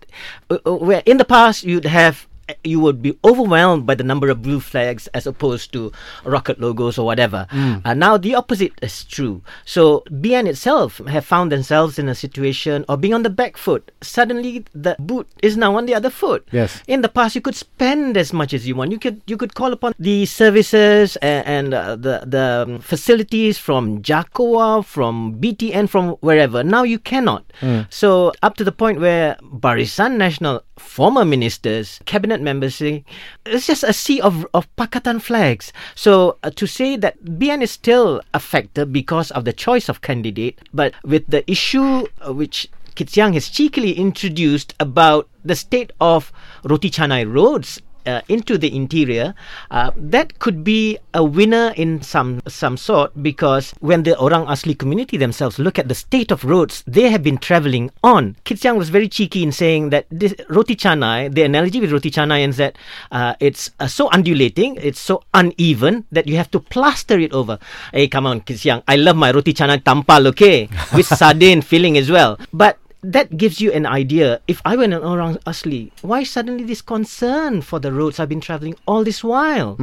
uh, 0.50 0.58
where 0.78 1.02
in 1.06 1.16
the 1.18 1.24
past 1.24 1.64
you'd 1.64 1.84
have 1.84 2.28
you 2.64 2.80
would 2.80 3.02
be 3.02 3.18
overwhelmed 3.24 3.86
by 3.86 3.94
the 3.94 4.04
number 4.04 4.30
of 4.30 4.42
blue 4.42 4.60
flags 4.60 5.06
as 5.08 5.26
opposed 5.26 5.72
to 5.72 5.92
rocket 6.24 6.60
logos 6.60 6.98
or 6.98 7.04
whatever. 7.04 7.46
Uh, 7.84 7.94
now 7.94 8.16
the 8.16 8.34
opposite 8.34 8.72
is 8.82 9.04
true. 9.04 9.42
So 9.64 10.02
BN 10.08 10.46
itself 10.48 10.98
have 11.08 11.24
found 11.24 11.52
themselves 11.52 11.98
in 11.98 12.08
a 12.08 12.14
situation 12.14 12.84
of 12.88 13.00
being 13.00 13.14
on 13.14 13.22
the 13.22 13.30
back 13.30 13.56
foot. 13.56 13.90
Suddenly 14.00 14.64
the 14.72 14.96
boot 14.98 15.28
is 15.42 15.56
now 15.56 15.76
on 15.76 15.86
the 15.86 15.94
other 15.94 16.10
foot. 16.10 16.46
Yes. 16.50 16.82
In 16.86 17.02
the 17.02 17.08
past, 17.08 17.34
you 17.34 17.40
could 17.40 17.54
spend 17.54 18.16
as 18.16 18.32
much 18.32 18.52
as 18.54 18.66
you 18.66 18.74
want. 18.74 18.92
You 18.92 18.98
could 18.98 19.20
you 19.26 19.36
could 19.36 19.54
call 19.54 19.72
upon 19.72 19.94
the 19.98 20.24
services 20.26 21.16
and, 21.16 21.46
and 21.46 21.74
uh, 21.74 21.96
the 21.96 22.24
the 22.24 22.64
um, 22.66 22.78
facilities 22.80 23.58
from 23.58 24.02
JAKOA, 24.02 24.84
from 24.84 25.36
BTN, 25.40 25.88
from 25.88 26.10
wherever. 26.20 26.64
Now 26.64 26.82
you 26.82 26.98
cannot. 26.98 27.44
So 27.90 28.32
up 28.42 28.56
to 28.56 28.64
the 28.64 28.72
point 28.72 29.00
where 29.00 29.36
Barisan 29.42 30.16
Nasional 30.16 30.62
former 30.78 31.24
ministers, 31.24 32.00
cabinet 32.06 32.40
members 32.40 32.76
say 32.76 33.04
it's 33.44 33.66
just 33.66 33.82
a 33.82 33.92
sea 33.92 34.20
of 34.20 34.46
of 34.54 34.68
Pakatan 34.76 35.20
flags. 35.20 35.72
So 35.94 36.38
uh, 36.42 36.50
to 36.50 36.66
say 36.66 36.96
that 36.96 37.22
BN 37.24 37.62
is 37.62 37.70
still 37.70 38.20
a 38.32 38.40
factor 38.40 38.84
because 38.84 39.30
of 39.32 39.44
the 39.44 39.52
choice 39.52 39.88
of 39.88 40.00
candidate, 40.00 40.58
but 40.72 40.94
with 41.04 41.26
the 41.26 41.48
issue 41.50 42.06
uh, 42.26 42.32
which 42.32 42.68
Kit 42.94 43.10
Siang 43.10 43.34
has 43.34 43.48
cheekily 43.48 43.92
introduced 43.92 44.74
about 44.80 45.28
the 45.44 45.54
state 45.54 45.92
of 46.00 46.32
Roti 46.64 46.90
Canai 46.90 47.24
roads 47.24 47.80
uh, 48.08 48.22
into 48.28 48.56
the 48.56 48.74
interior, 48.74 49.34
uh, 49.70 49.90
that 49.96 50.38
could 50.38 50.64
be 50.64 50.96
a 51.12 51.22
winner 51.22 51.72
in 51.76 52.00
some 52.00 52.40
some 52.48 52.76
sort 52.76 53.12
because 53.22 53.74
when 53.80 54.02
the 54.02 54.16
Orang 54.16 54.46
Asli 54.46 54.72
community 54.72 55.16
themselves 55.16 55.58
look 55.58 55.78
at 55.78 55.88
the 55.88 55.94
state 55.94 56.32
of 56.32 56.44
roads 56.44 56.82
they 56.86 57.10
have 57.10 57.22
been 57.22 57.36
travelling 57.36 57.90
on, 58.02 58.36
Kit 58.44 58.58
Siang 58.58 58.76
was 58.76 58.88
very 58.88 59.08
cheeky 59.08 59.42
in 59.42 59.52
saying 59.52 59.90
that 59.90 60.06
this 60.10 60.34
Roti 60.48 60.74
Canai, 60.74 61.28
the 61.28 61.42
analogy 61.42 61.80
with 61.80 61.92
Roti 61.92 62.10
Canai 62.10 62.48
is 62.48 62.56
that 62.56 62.76
uh, 63.12 63.34
it's 63.40 63.70
uh, 63.78 63.86
so 63.86 64.08
undulating, 64.10 64.76
it's 64.80 65.00
so 65.00 65.22
uneven 65.34 66.04
that 66.10 66.26
you 66.26 66.36
have 66.36 66.50
to 66.52 66.60
plaster 66.60 67.18
it 67.18 67.32
over. 67.32 67.58
Hey, 67.92 68.08
come 68.08 68.26
on, 68.26 68.40
Kit 68.40 68.64
I 68.88 68.96
love 68.96 69.16
my 69.16 69.30
Roti 69.30 69.52
Canai 69.52 69.84
tampal, 69.84 70.26
okay, 70.28 70.68
with 70.94 71.06
sardine 71.20 71.60
filling 71.60 71.98
as 71.98 72.10
well, 72.10 72.38
but 72.52 72.78
that 73.02 73.36
gives 73.36 73.60
you 73.60 73.70
an 73.72 73.86
idea. 73.86 74.40
If 74.48 74.60
I 74.64 74.74
went 74.76 74.92
around 74.92 75.38
Asli, 75.44 75.92
why 76.02 76.24
suddenly 76.24 76.64
this 76.64 76.82
concern 76.82 77.62
for 77.62 77.78
the 77.78 77.92
roads 77.92 78.18
I've 78.18 78.28
been 78.28 78.40
travelling 78.40 78.74
all 78.86 79.04
this 79.04 79.22
while? 79.22 79.76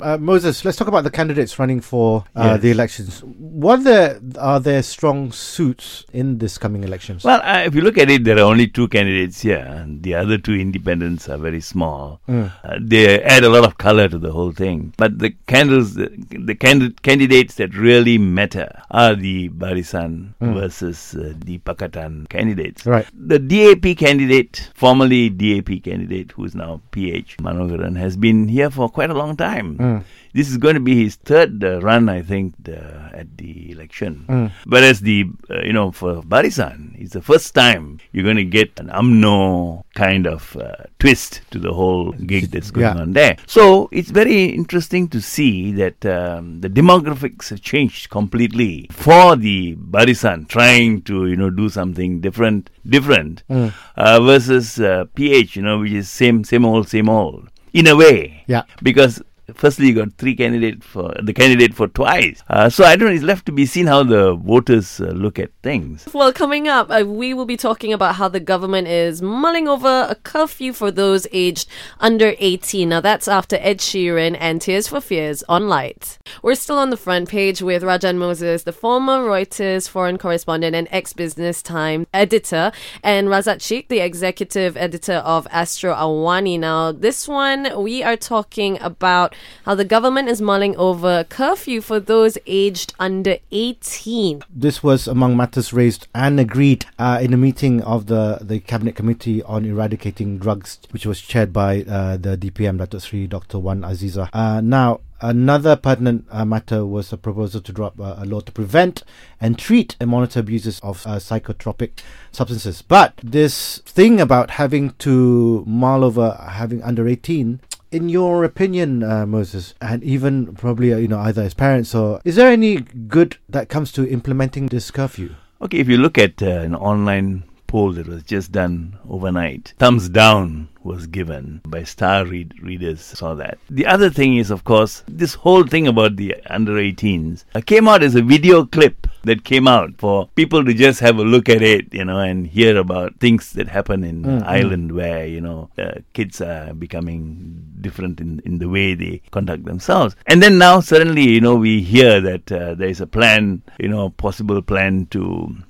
Uh, 0.00 0.16
Moses, 0.16 0.64
let's 0.64 0.78
talk 0.78 0.88
about 0.88 1.04
the 1.04 1.10
candidates 1.10 1.58
running 1.58 1.80
for 1.82 2.24
uh, 2.34 2.52
Yes. 2.56 2.60
the 2.62 2.70
elections. 2.70 3.20
What 3.20 3.84
there, 3.84 4.20
are 4.38 4.58
their 4.58 4.82
strong 4.82 5.32
suits 5.32 6.06
in 6.14 6.38
this 6.38 6.56
coming 6.56 6.82
elections? 6.82 7.24
Well, 7.24 7.42
uh, 7.44 7.64
if 7.66 7.74
you 7.74 7.82
look 7.82 7.98
at 7.98 8.08
it, 8.10 8.24
there 8.24 8.38
are 8.38 8.48
only 8.48 8.68
two 8.68 8.88
candidates 8.88 9.42
here. 9.42 9.58
and 9.68 10.02
The 10.02 10.14
other 10.14 10.38
two 10.38 10.54
independents 10.54 11.28
are 11.28 11.36
very 11.38 11.60
small. 11.60 12.20
Uh, 12.26 12.48
they 12.80 13.22
add 13.22 13.44
a 13.44 13.50
lot 13.50 13.64
of 13.64 13.76
color 13.76 14.08
to 14.08 14.18
the 14.18 14.32
whole 14.32 14.52
thing. 14.52 14.94
But 14.96 15.18
the 15.18 15.34
candles, 15.46 15.92
the, 15.94 16.08
the 16.30 16.54
candid- 16.54 17.02
candidates 17.02 17.56
that 17.56 17.74
really 17.74 18.16
matter 18.16 18.80
are 18.90 19.14
the 19.14 19.50
Barisan 19.50 20.32
versus 20.40 21.14
uh, 21.14 21.34
the 21.36 21.58
Pakatan 21.58 22.26
candidates. 22.30 22.45
Right. 22.86 23.06
The 23.12 23.38
DAP 23.38 23.96
candidate, 23.96 24.70
formerly 24.74 25.28
DAP 25.28 25.82
candidate, 25.82 26.32
who 26.32 26.44
is 26.44 26.54
now 26.54 26.80
PH 26.90 27.38
Manogaran, 27.38 27.96
has 27.96 28.16
been 28.16 28.48
here 28.48 28.70
for 28.70 28.88
quite 28.88 29.10
a 29.10 29.14
long 29.14 29.36
time. 29.36 29.76
Hmm. 29.76 29.98
This 30.36 30.48
is 30.52 30.58
going 30.64 30.74
to 30.74 30.84
be 30.90 30.96
his 31.04 31.14
third 31.30 31.64
uh, 31.64 31.80
run, 31.80 32.04
I 32.18 32.20
think, 32.30 32.54
uh, 32.68 33.08
at 33.20 33.28
the 33.38 33.70
election. 33.74 34.12
Mm. 34.28 34.48
Whereas 34.72 35.00
the, 35.00 35.24
uh, 35.50 35.62
you 35.68 35.72
know, 35.72 35.90
for 36.00 36.12
Barisan, 36.32 36.78
it's 37.00 37.14
the 37.18 37.22
first 37.30 37.54
time 37.54 37.82
you're 38.12 38.24
going 38.30 38.36
to 38.46 38.50
get 38.58 38.78
an 38.78 38.88
UMNO 38.88 39.82
kind 39.94 40.26
of 40.26 40.54
uh, 40.56 40.74
twist 40.98 41.40
to 41.52 41.58
the 41.58 41.72
whole 41.72 42.12
gig 42.12 42.44
that's 42.52 42.70
going 42.70 42.84
Yeah. 42.96 43.02
on 43.02 43.12
there. 43.20 43.34
So 43.46 43.88
it's 43.98 44.10
very 44.10 44.40
interesting 44.60 45.08
to 45.14 45.20
see 45.34 45.72
that 45.82 46.04
um, 46.04 46.60
the 46.60 46.68
demographics 46.68 47.48
have 47.50 47.62
changed 47.62 48.10
completely 48.10 48.88
for 48.90 49.36
the 49.36 49.74
Barisan 49.76 50.48
trying 50.48 51.02
to, 51.08 51.26
you 51.26 51.36
know, 51.36 51.50
do 51.50 51.68
something 51.70 52.20
different, 52.20 52.68
different 52.94 53.42
Mm. 53.48 53.72
uh, 53.96 54.20
versus 54.20 54.78
uh, 54.80 55.04
PH, 55.14 55.56
you 55.56 55.62
know, 55.62 55.78
which 55.80 55.92
is 55.92 56.10
same, 56.10 56.44
same 56.44 56.64
old, 56.66 56.88
same 56.88 57.08
old. 57.08 57.48
In 57.72 57.86
a 57.86 57.94
way, 57.96 58.44
Yeah. 58.46 58.62
because 58.82 59.22
firstly 59.54 59.88
you 59.88 59.94
got 59.94 60.12
three 60.14 60.34
candidate 60.34 60.82
for 60.82 61.14
the 61.22 61.32
candidate 61.32 61.74
for 61.74 61.88
twice. 61.88 62.42
Uh, 62.48 62.68
so 62.68 62.84
I 62.84 62.96
don't 62.96 63.08
know. 63.08 63.14
It's 63.14 63.22
left 63.24 63.46
to 63.46 63.52
be 63.52 63.66
seen 63.66 63.86
how 63.86 64.02
the 64.02 64.34
voters 64.34 65.00
uh, 65.00 65.06
look 65.06 65.38
at 65.38 65.50
things. 65.62 66.08
Well, 66.12 66.32
coming 66.32 66.68
up, 66.68 66.90
uh, 66.90 67.04
we 67.06 67.34
will 67.34 67.46
be 67.46 67.56
talking 67.56 67.92
about 67.92 68.16
how 68.16 68.28
the 68.28 68.40
government 68.40 68.88
is 68.88 69.22
mulling 69.22 69.68
over 69.68 70.06
a 70.08 70.14
curfew 70.14 70.72
for 70.72 70.90
those 70.90 71.26
aged 71.32 71.68
under 72.00 72.34
18. 72.38 72.88
Now, 72.88 73.00
that's 73.00 73.28
after 73.28 73.56
Ed 73.60 73.78
Sheeran 73.78 74.36
and 74.38 74.60
Tears 74.60 74.88
for 74.88 75.00
Fears 75.00 75.42
on 75.48 75.68
Lite. 75.68 76.18
We're 76.42 76.54
still 76.54 76.78
on 76.78 76.90
the 76.90 76.96
front 76.96 77.28
page 77.28 77.62
with 77.62 77.82
Rajan 77.82 78.16
Moses, 78.16 78.64
the 78.64 78.72
former 78.72 79.18
Reuters 79.18 79.88
foreign 79.88 80.18
correspondent 80.18 80.74
and 80.74 80.88
ex 80.90 81.12
Business 81.12 81.62
Time 81.62 82.06
editor, 82.12 82.72
and 83.02 83.28
Razak 83.28 83.60
Chik, 83.60 83.88
the 83.88 84.00
executive 84.00 84.76
editor 84.76 85.14
of 85.14 85.46
Astro 85.50 85.94
Awani. 85.94 86.58
Now, 86.58 86.92
this 86.92 87.28
one, 87.28 87.82
we 87.82 88.02
are 88.02 88.16
talking 88.16 88.80
about 88.80 89.35
how 89.64 89.74
the 89.74 89.84
government 89.84 90.28
is 90.28 90.40
mulling 90.40 90.76
over 90.76 91.24
curfew 91.24 91.80
for 91.80 91.98
those 91.98 92.38
aged 92.46 92.94
under 92.98 93.36
18. 93.50 94.42
This 94.48 94.82
was 94.82 95.08
among 95.08 95.36
matters 95.36 95.72
raised 95.72 96.06
and 96.14 96.38
agreed 96.38 96.86
uh, 96.98 97.18
in 97.20 97.34
a 97.34 97.36
meeting 97.36 97.82
of 97.82 98.06
the, 98.06 98.38
the 98.40 98.60
Cabinet 98.60 98.94
Committee 98.94 99.42
on 99.42 99.64
Eradicating 99.64 100.38
Drugs, 100.38 100.78
which 100.92 101.04
was 101.04 101.20
chaired 101.20 101.52
by 101.52 101.82
uh, 101.82 102.16
the 102.16 102.36
DPM, 102.36 102.78
Datuk 102.78 103.02
Sri 103.02 103.26
Dr. 103.26 103.58
Wan 103.58 103.80
Azizah. 103.80 104.28
Uh, 104.32 104.60
now, 104.60 105.00
another 105.20 105.76
pertinent 105.76 106.26
uh, 106.30 106.44
matter 106.44 106.84
was 106.84 107.12
a 107.12 107.16
proposal 107.16 107.60
to 107.60 107.72
drop 107.72 107.98
uh, 108.00 108.16
a 108.18 108.24
law 108.24 108.40
to 108.40 108.52
prevent 108.52 109.02
and 109.40 109.58
treat 109.58 109.96
and 110.00 110.10
monitor 110.10 110.40
abuses 110.40 110.80
of 110.80 111.06
uh, 111.06 111.16
psychotropic 111.16 111.90
substances. 112.32 112.82
But 112.82 113.14
this 113.22 113.78
thing 113.78 114.20
about 114.20 114.50
having 114.50 114.90
to 114.98 115.64
mull 115.66 116.04
over 116.04 116.38
having 116.50 116.82
under 116.82 117.08
18 117.08 117.60
in 117.90 118.08
your 118.08 118.44
opinion, 118.44 119.02
uh, 119.02 119.26
Moses, 119.26 119.74
and 119.80 120.02
even 120.02 120.54
probably 120.54 120.92
uh, 120.92 120.98
you 120.98 121.08
know 121.08 121.18
either 121.20 121.42
as 121.42 121.54
parents 121.54 121.94
or 121.94 122.20
is 122.24 122.36
there 122.36 122.50
any 122.50 122.76
good 122.76 123.36
that 123.48 123.68
comes 123.68 123.92
to 123.92 124.08
implementing 124.08 124.66
this 124.66 124.90
curfew? 124.90 125.34
Okay, 125.60 125.78
if 125.78 125.88
you 125.88 125.96
look 125.96 126.18
at 126.18 126.42
uh, 126.42 126.46
an 126.46 126.74
online 126.74 127.44
poll 127.66 127.92
that 127.92 128.06
was 128.06 128.22
just 128.22 128.52
done 128.52 128.98
overnight, 129.08 129.74
thumbs 129.78 130.08
down 130.08 130.68
was 130.86 131.06
given 131.06 131.60
by 131.66 131.82
star 131.84 132.24
read- 132.24 132.54
readers. 132.62 133.00
Saw 133.20 133.34
that. 133.34 133.58
The 133.68 133.86
other 133.86 134.10
thing 134.10 134.36
is, 134.36 134.50
of 134.50 134.64
course, 134.64 135.02
this 135.08 135.34
whole 135.34 135.64
thing 135.66 135.86
about 135.88 136.16
the 136.16 136.36
under 136.48 136.74
18s 136.74 137.44
uh, 137.54 137.60
came 137.60 137.88
out 137.88 138.02
as 138.02 138.14
a 138.14 138.22
video 138.22 138.64
clip 138.64 139.06
that 139.24 139.42
came 139.44 139.66
out 139.66 139.90
for 139.98 140.28
people 140.36 140.64
to 140.64 140.72
just 140.72 141.00
have 141.00 141.18
a 141.18 141.24
look 141.24 141.48
at 141.48 141.60
it, 141.60 141.92
you 141.92 142.04
know, 142.04 142.20
and 142.20 142.46
hear 142.46 142.76
about 142.76 143.18
things 143.18 143.52
that 143.54 143.68
happen 143.68 144.04
in 144.04 144.22
Mm, 144.22 144.40
mm. 144.40 144.46
Ireland 144.46 144.92
where 144.92 145.26
you 145.26 145.40
know 145.40 145.68
uh, 145.78 145.96
kids 146.14 146.40
are 146.40 146.72
becoming 146.74 147.62
different 147.80 148.20
in 148.20 148.40
in 148.44 148.58
the 148.58 148.68
way 148.68 148.94
they 148.94 149.20
conduct 149.32 149.64
themselves. 149.64 150.14
And 150.26 150.42
then 150.42 150.58
now 150.58 150.80
suddenly, 150.80 151.26
you 151.28 151.40
know, 151.40 151.56
we 151.56 151.82
hear 151.82 152.20
that 152.20 152.50
uh, 152.52 152.74
there 152.74 152.88
is 152.88 153.00
a 153.00 153.06
plan, 153.06 153.62
you 153.78 153.88
know, 153.88 154.10
possible 154.10 154.62
plan 154.62 155.06
to 155.10 155.22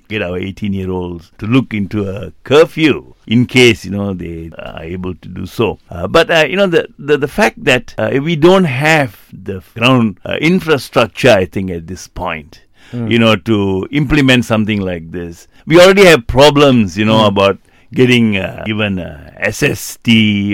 get 0.07 0.21
our 0.21 0.37
18 0.37 0.71
year 0.73 0.89
olds 0.89 1.31
to 1.39 1.45
look 1.47 1.73
into 1.73 2.07
a 2.09 2.31
curfew 2.43 3.13
in 3.27 3.45
case 3.45 3.83
you 3.83 3.91
know 3.91 4.13
they 4.13 4.49
are 4.57 4.81
able 4.83 5.06
to 5.13 5.27
do 5.29 5.45
so. 5.45 5.79
Uh, 5.89 6.07
but 6.07 6.29
uh, 6.31 6.45
you 6.49 6.55
know 6.55 6.67
the, 6.67 6.87
the 6.97 7.17
the 7.17 7.27
fact 7.27 7.63
that 7.63 7.93
uh, 7.97 8.11
we 8.21 8.35
don't 8.35 8.65
have 8.65 9.27
the 9.33 9.63
ground 9.75 10.19
uh, 10.25 10.37
infrastructure, 10.41 11.31
I 11.31 11.45
think 11.45 11.71
at 11.71 11.87
this 11.87 12.07
point, 12.07 12.61
you 12.93 13.19
know, 13.19 13.35
to 13.35 13.87
implement 13.91 14.45
something 14.45 14.79
like 14.81 15.11
this, 15.11 15.47
we 15.65 15.79
already 15.79 16.05
have 16.05 16.25
problems, 16.27 16.97
you 16.97 17.05
know, 17.05 17.27
about 17.27 17.59
getting 17.93 18.37
uh, 18.37 18.63
even 18.67 18.99
uh, 18.99 19.31
SST 19.51 20.07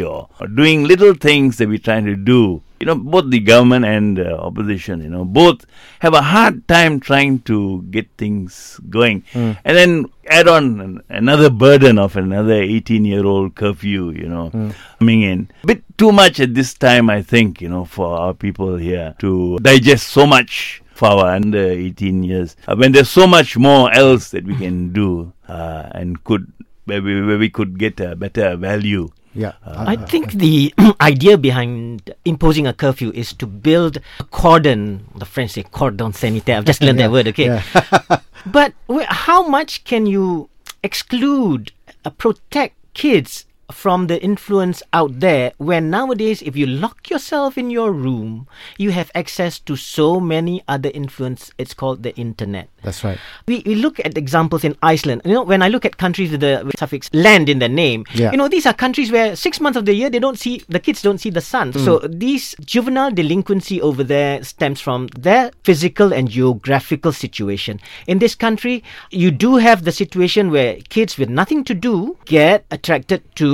or, 0.04 0.30
or 0.40 0.48
doing 0.48 0.84
little 0.84 1.14
things 1.14 1.58
that 1.58 1.68
we're 1.68 1.78
trying 1.78 2.06
to 2.06 2.16
do. 2.16 2.62
You 2.84 2.88
know, 2.92 2.96
both 3.00 3.30
the 3.32 3.40
government 3.40 3.86
and 3.88 4.20
uh, 4.20 4.36
opposition, 4.44 5.00
you 5.02 5.08
know, 5.08 5.24
both 5.24 5.64
have 6.04 6.14
a 6.14 6.22
hard 6.22 6.68
time 6.68 7.00
trying 7.00 7.40
to 7.48 7.82
get 7.96 8.10
things 8.18 8.76
going. 8.90 9.24
And 9.64 9.78
then 9.80 10.06
add 10.28 10.50
on 10.52 10.80
an, 10.82 11.02
another 11.08 11.50
burden 11.50 11.98
of 11.98 12.18
another 12.20 12.60
18 12.60 13.06
year 13.06 13.24
old 13.26 13.56
curfew, 13.56 14.12
you 14.12 14.28
know, 14.28 14.52
coming 15.00 15.22
in. 15.24 15.48
A 15.64 15.68
bit 15.68 15.84
too 15.98 16.12
much 16.12 16.42
at 16.44 16.54
this 16.60 16.74
time, 16.74 17.10
I 17.10 17.22
think, 17.24 17.62
you 17.62 17.70
know, 17.70 17.86
for 17.86 18.18
our 18.20 18.34
people 18.34 18.76
here 18.76 19.16
to 19.20 19.58
digest 19.64 20.10
so 20.10 20.28
much 20.28 20.82
for 20.92 21.08
our 21.08 21.36
under 21.40 21.64
18 21.72 22.24
years 22.24 22.56
uh, 22.68 22.76
when 22.76 22.92
there's 22.92 23.10
so 23.10 23.26
much 23.26 23.56
more 23.58 23.92
else 23.94 24.30
that 24.32 24.44
we 24.44 24.56
can 24.60 24.92
do 24.92 25.32
uh, 25.48 25.88
and 25.96 26.24
could 26.26 26.52
where 26.86 27.02
we, 27.02 27.24
where 27.26 27.38
we 27.40 27.50
could 27.50 27.80
get 27.80 28.00
a 28.00 28.16
better 28.16 28.58
value. 28.58 29.08
Yeah, 29.36 29.54
I 29.66 29.96
think 29.96 30.34
the 30.34 30.74
idea 31.02 31.38
behind 31.38 32.14
imposing 32.24 32.68
a 32.68 32.74
curfew 32.74 33.12
is 33.16 33.34
to 33.34 33.48
build 33.48 33.98
a 34.20 34.24
cordon. 34.26 35.06
The 35.16 35.26
French 35.26 35.52
say 35.52 35.64
cordon 35.64 36.14
sanitaire. 36.14 36.58
I've 36.58 36.66
just 36.66 36.82
learned 36.82 37.00
that 37.00 37.12
word. 37.12 37.28
Okay, 37.30 37.46
Yeah. 37.46 38.20
but 38.46 38.74
how 39.10 39.48
much 39.48 39.84
can 39.86 40.06
you 40.06 40.50
exclude, 40.84 41.72
uh, 42.06 42.12
protect 42.12 42.76
kids 42.94 43.46
from 43.74 44.08
the 44.08 44.22
influence 44.24 44.82
out 44.94 45.20
there 45.20 45.52
when 45.58 45.90
nowadays 45.90 46.42
if 46.42 46.56
you 46.56 46.66
lock 46.66 47.10
yourself 47.10 47.58
in 47.58 47.70
your 47.70 47.92
room 47.92 48.48
you 48.78 48.92
have 48.92 49.12
access 49.16 49.60
to 49.60 49.76
so 49.76 50.20
many 50.20 50.62
other 50.68 50.92
influence 50.94 51.52
it's 51.58 51.74
called 51.74 52.04
the 52.04 52.16
internet 52.16 52.70
That's 52.84 53.04
right. 53.04 53.18
we, 53.48 53.64
we 53.66 53.76
look 53.76 54.00
at 54.00 54.18
examples 54.18 54.64
in 54.64 54.76
Iceland. 54.84 55.22
You 55.26 55.34
know, 55.34 55.44
when 55.44 55.62
I 55.62 55.70
look 55.70 55.86
at 55.86 55.98
countries 55.98 56.32
with 56.32 56.42
the 56.42 56.62
with 56.66 56.78
suffix 56.78 57.10
land 57.14 57.48
in 57.54 57.60
their 57.64 57.70
name, 57.84 58.04
Yeah. 58.14 58.32
you 58.32 58.38
know, 58.38 58.50
these 58.50 58.66
are 58.70 58.74
countries 58.74 59.10
where 59.16 59.36
six 59.36 59.60
months 59.64 59.78
of 59.80 59.86
the 59.86 59.96
year 60.00 60.10
they 60.10 60.20
don't 60.20 60.38
see 60.38 60.54
the 60.68 60.82
kids 60.88 61.02
don't 61.02 61.20
see 61.24 61.32
the 61.32 61.46
sun. 61.54 61.72
Mm. 61.72 61.86
So 61.86 61.92
these 62.24 62.56
juvenile 62.74 63.12
delinquency 63.22 63.78
over 63.90 64.04
there 64.04 64.44
stems 64.44 64.82
from 64.82 65.08
their 65.28 65.52
physical 65.64 66.12
and 66.14 66.28
geographical 66.30 67.14
situation. 67.14 67.80
In 68.06 68.20
this 68.20 68.36
country, 68.36 68.84
you 69.24 69.32
do 69.32 69.56
have 69.68 69.84
the 69.88 69.96
situation 70.04 70.52
where 70.52 70.76
kids 70.90 71.18
with 71.18 71.30
nothing 71.40 71.64
to 71.72 71.74
do 71.74 72.18
get 72.26 72.66
attracted 72.70 73.24
to 73.42 73.50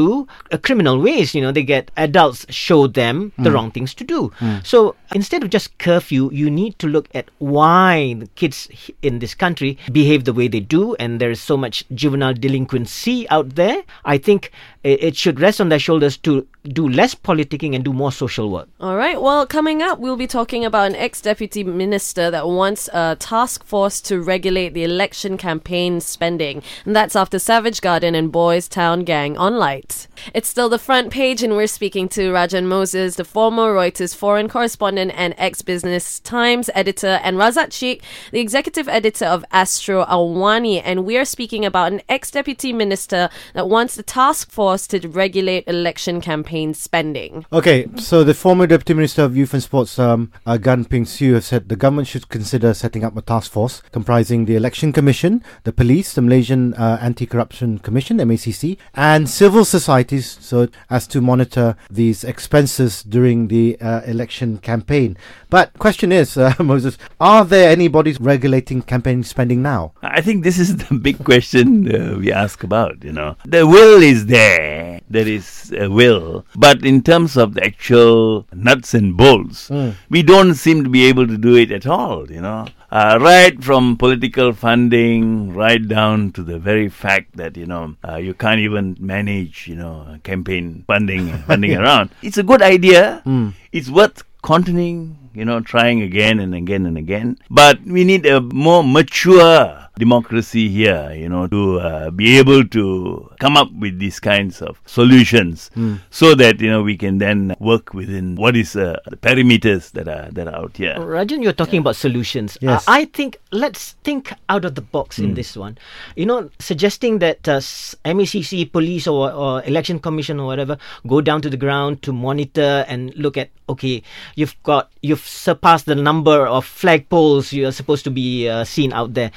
uh, 0.51 0.58
criminal 0.68 0.98
ways. 1.08 1.34
You 1.36 1.42
know, 1.44 1.51
they 1.51 1.63
get 1.63 1.92
adults 1.98 2.46
show 2.50 2.88
them 2.88 3.32
the 3.38 3.51
wrong 3.54 3.70
things 3.72 3.94
to 4.00 4.04
do. 4.04 4.32
So 4.63 4.96
instead 5.13 5.44
of 5.44 5.50
just 5.50 5.78
curfew, 5.78 6.30
you 6.32 6.50
need 6.62 6.74
to 6.80 6.88
look 6.88 7.08
at 7.20 7.25
why 7.39 8.16
the 8.22 8.28
kids 8.39 8.68
in 9.01 9.20
this 9.20 9.34
country 9.36 9.78
behave 9.92 10.24
the 10.24 10.36
way 10.39 10.48
they 10.48 10.63
do, 10.78 10.84
and 11.01 11.20
there 11.22 11.32
is 11.32 11.42
so 11.42 11.56
much 11.58 11.84
juvenile 11.94 12.34
delinquency 12.34 13.18
out 13.30 13.56
there. 13.56 13.80
I 14.06 14.18
think 14.18 14.51
it 14.83 15.15
should 15.17 15.41
rest 15.41 15.59
on 15.59 15.67
their 15.67 15.79
shoulders 15.79 16.15
to 16.15 16.48
do 16.63 16.88
less 16.88 17.13
politicking 17.13 17.75
and 17.75 17.83
do 17.83 17.91
more 17.91 18.12
social 18.12 18.50
work. 18.50 18.69
All 18.79 18.95
right. 18.95 19.21
Well, 19.21 19.45
coming 19.45 19.81
up, 19.81 20.00
we'll 20.00 20.15
be 20.15 20.27
talking 20.27 20.63
about 20.63 20.88
an 20.88 20.95
ex 20.95 21.19
deputy 21.21 21.65
minister 21.65 22.31
that 22.31 22.48
wants 22.48 22.89
a 22.93 23.17
task 23.19 23.65
force 23.65 24.00
to 24.01 24.21
regulate 24.21 24.74
the 24.74 24.86
election 24.86 25.38
campaign 25.38 26.00
spending. 26.00 26.63
And 26.86 26.95
that's 26.95 27.15
after 27.15 27.39
Savage 27.39 27.81
Garden 27.81 28.15
and 28.15 28.31
Boys 28.31 28.69
Town 28.69 29.03
Gang 29.03 29.38
on 29.38 29.57
Lite. 29.57 30.07
It's 30.33 30.48
still 30.48 30.69
the 30.69 30.79
front 30.79 31.12
page, 31.12 31.43
and 31.43 31.57
we're 31.57 31.67
speaking 31.67 32.07
to 32.09 32.31
Rajan 32.31 32.65
Moses, 32.65 33.15
the 33.15 33.25
former 33.25 33.74
Reuters 33.74 34.15
foreign 34.15 34.48
correspondent 34.48 35.12
and 35.15 35.33
ex 35.38 35.62
Business 35.62 36.21
Times 36.21 36.69
editor, 36.74 37.19
and 37.24 37.36
Razak 37.36 37.71
Chik, 37.71 38.01
the 38.31 38.39
executive 38.39 38.88
editor 38.88 39.25
of 39.25 39.43
Astro 39.51 40.05
Awani. 40.05 40.81
And 40.83 41.05
we 41.05 41.17
are 41.17 41.25
speaking 41.25 41.65
about 41.65 41.91
an 41.91 42.01
ex 42.07 42.31
deputy 42.31 42.71
minister 42.71 43.29
that 43.53 43.67
wants 43.67 43.95
the 43.95 44.03
task 44.03 44.51
force 44.51 44.68
to 44.69 45.07
regulate 45.07 45.67
election 45.67 46.21
campaign 46.21 46.73
spending. 46.73 47.45
Okay, 47.51 47.88
so 47.97 48.23
the 48.23 48.33
former 48.33 48.67
Deputy 48.67 48.93
Minister 48.93 49.23
of 49.23 49.35
Youth 49.35 49.53
and 49.53 49.63
Sports, 49.63 49.97
um, 49.97 50.31
uh, 50.45 50.57
Gan 50.57 50.85
Ping 50.85 51.05
Sieu, 51.05 51.33
has 51.33 51.45
said 51.45 51.69
the 51.69 51.75
government 51.75 52.07
should 52.07 52.29
consider 52.29 52.73
setting 52.73 53.03
up 53.03 53.17
a 53.17 53.21
task 53.21 53.51
force 53.51 53.81
comprising 53.91 54.45
the 54.45 54.55
Election 54.55 54.93
Commission, 54.93 55.43
the 55.63 55.73
police, 55.73 56.13
the 56.13 56.21
Malaysian 56.21 56.73
uh, 56.75 56.99
Anti-Corruption 57.01 57.79
Commission 57.79 58.17
(MACC), 58.17 58.77
and 58.93 59.29
civil 59.29 59.65
societies, 59.65 60.38
so 60.39 60.67
as 60.89 61.07
to 61.07 61.21
monitor 61.21 61.75
these 61.89 62.23
expenses 62.23 63.03
during 63.03 63.47
the 63.47 63.79
uh, 63.81 64.01
election 64.01 64.57
campaign. 64.59 65.17
But 65.49 65.77
question 65.79 66.11
is, 66.11 66.38
uh, 66.38 66.53
Moses, 66.59 66.97
are 67.19 67.43
there 67.43 67.71
any 67.71 67.88
bodies 67.88 68.19
regulating 68.19 68.81
campaign 68.83 69.23
spending 69.23 69.61
now? 69.61 69.93
I 70.01 70.21
think 70.21 70.43
this 70.43 70.59
is 70.59 70.77
the 70.77 70.93
big 70.95 71.23
question 71.25 71.93
uh, 71.93 72.17
we 72.17 72.31
ask 72.31 72.63
about, 72.63 73.03
you 73.03 73.11
know. 73.11 73.35
The 73.45 73.65
will 73.65 74.01
is 74.01 74.27
there. 74.27 74.59
There 75.10 75.28
is 75.28 75.74
a 75.78 75.88
will. 75.89 76.46
But 76.56 76.86
in 76.86 77.01
terms 77.01 77.38
of 77.38 77.54
the 77.56 77.63
actual 77.63 78.46
nuts 78.54 78.94
and 78.94 79.16
bolts, 79.18 79.70
we 80.10 80.22
don't 80.24 80.54
seem 80.56 80.84
to 80.84 80.89
be 80.89 81.06
able 81.06 81.28
to 81.28 81.38
do 81.38 81.56
it 81.56 81.72
at 81.72 81.86
all, 81.88 82.30
you 82.32 82.42
know. 82.42 82.68
Uh, 82.92 83.20
right 83.22 83.63
from 83.63 83.96
political 83.98 84.51
funding, 84.51 85.54
right 85.54 85.88
down 85.88 86.32
to 86.32 86.42
the 86.42 86.58
very 86.58 86.89
fact 86.89 87.38
that 87.38 87.56
you 87.56 87.68
know 87.68 87.96
uh, 88.08 88.16
you 88.16 88.34
can't 88.34 88.60
even 88.60 88.98
manage, 89.00 89.68
you 89.68 89.75
know, 89.75 90.18
campaign 90.24 90.84
funding 90.88 91.28
funding 91.50 91.75
around. 91.78 92.10
It's 92.24 92.39
a 92.39 92.44
good 92.44 92.63
idea. 92.63 93.22
It's 93.72 93.89
worth 93.92 94.24
continuing, 94.42 95.30
you 95.36 95.46
know, 95.46 95.60
trying 95.60 96.01
again 96.01 96.39
and 96.39 96.56
again 96.56 96.88
and 96.88 96.98
again. 96.98 97.38
But 97.51 97.80
we 97.84 98.04
need 98.04 98.25
a 98.25 98.42
more 98.42 98.84
mature 98.84 99.88
democracy 100.00 100.70
here, 100.70 101.12
you 101.13 101.27
know, 101.27 101.46
to 101.48 101.79
uh, 101.79 102.10
be 102.10 102.39
able 102.39 102.63
to 102.70 103.29
come 103.39 103.58
up 103.60 103.68
with 103.75 104.00
these 104.00 104.20
kinds 104.20 104.62
of 104.63 104.79
solutions, 104.88 105.70
so 106.10 106.34
that 106.36 106.60
you 106.63 106.72
know 106.72 106.82
we 106.82 106.96
can 106.96 107.20
then 107.20 107.53
work 107.60 107.94
within 107.94 108.36
what 108.36 108.56
is 108.56 108.75
uh, 108.75 108.98
the 109.12 109.18
perimeters 109.18 109.91
that 109.91 110.08
are 110.08 110.32
that 110.32 110.48
are 110.48 110.56
out 110.56 110.77
here. 110.77 110.96
Rajan, 110.96 111.44
you're 111.44 111.53
talking 111.53 111.79
about 111.84 111.96
solutions. 112.00 112.58
Yes. 112.62 112.88
Uh, 112.88 112.91
I 112.91 113.06
think 113.12 113.38
let's 113.51 114.00
think 114.08 114.32
out 114.48 114.63
of 114.63 114.75
the 114.79 114.82
box 114.82 115.20
in 115.20 115.36
this 115.36 115.58
one. 115.60 115.77
You 116.15 116.25
know, 116.25 116.50
suggesting 116.60 117.20
that 117.20 117.48
uh, 117.48 117.60
MACC, 118.06 118.72
police, 118.72 119.06
or, 119.08 119.32
or 119.32 119.62
election 119.63 120.00
commission 120.00 120.39
or 120.39 120.48
whatever 120.48 120.77
go 121.08 121.20
down 121.22 121.41
to 121.44 121.50
the 121.50 121.58
ground 121.58 122.01
to 122.03 122.13
monitor 122.13 122.86
and 122.88 123.13
look 123.15 123.38
at. 123.38 123.50
Okay, 123.70 124.01
you've 124.34 124.56
got 124.63 124.89
you've 125.01 125.22
surpassed 125.22 125.86
the 125.86 125.94
number 125.94 126.48
of 126.48 126.65
flagpoles 126.65 127.53
you 127.53 127.68
are 127.68 127.72
supposed 127.72 128.03
to 128.03 128.10
be 128.10 128.50
uh, 128.50 128.63
seen 128.63 128.91
out 128.94 129.13
there. 129.13 129.29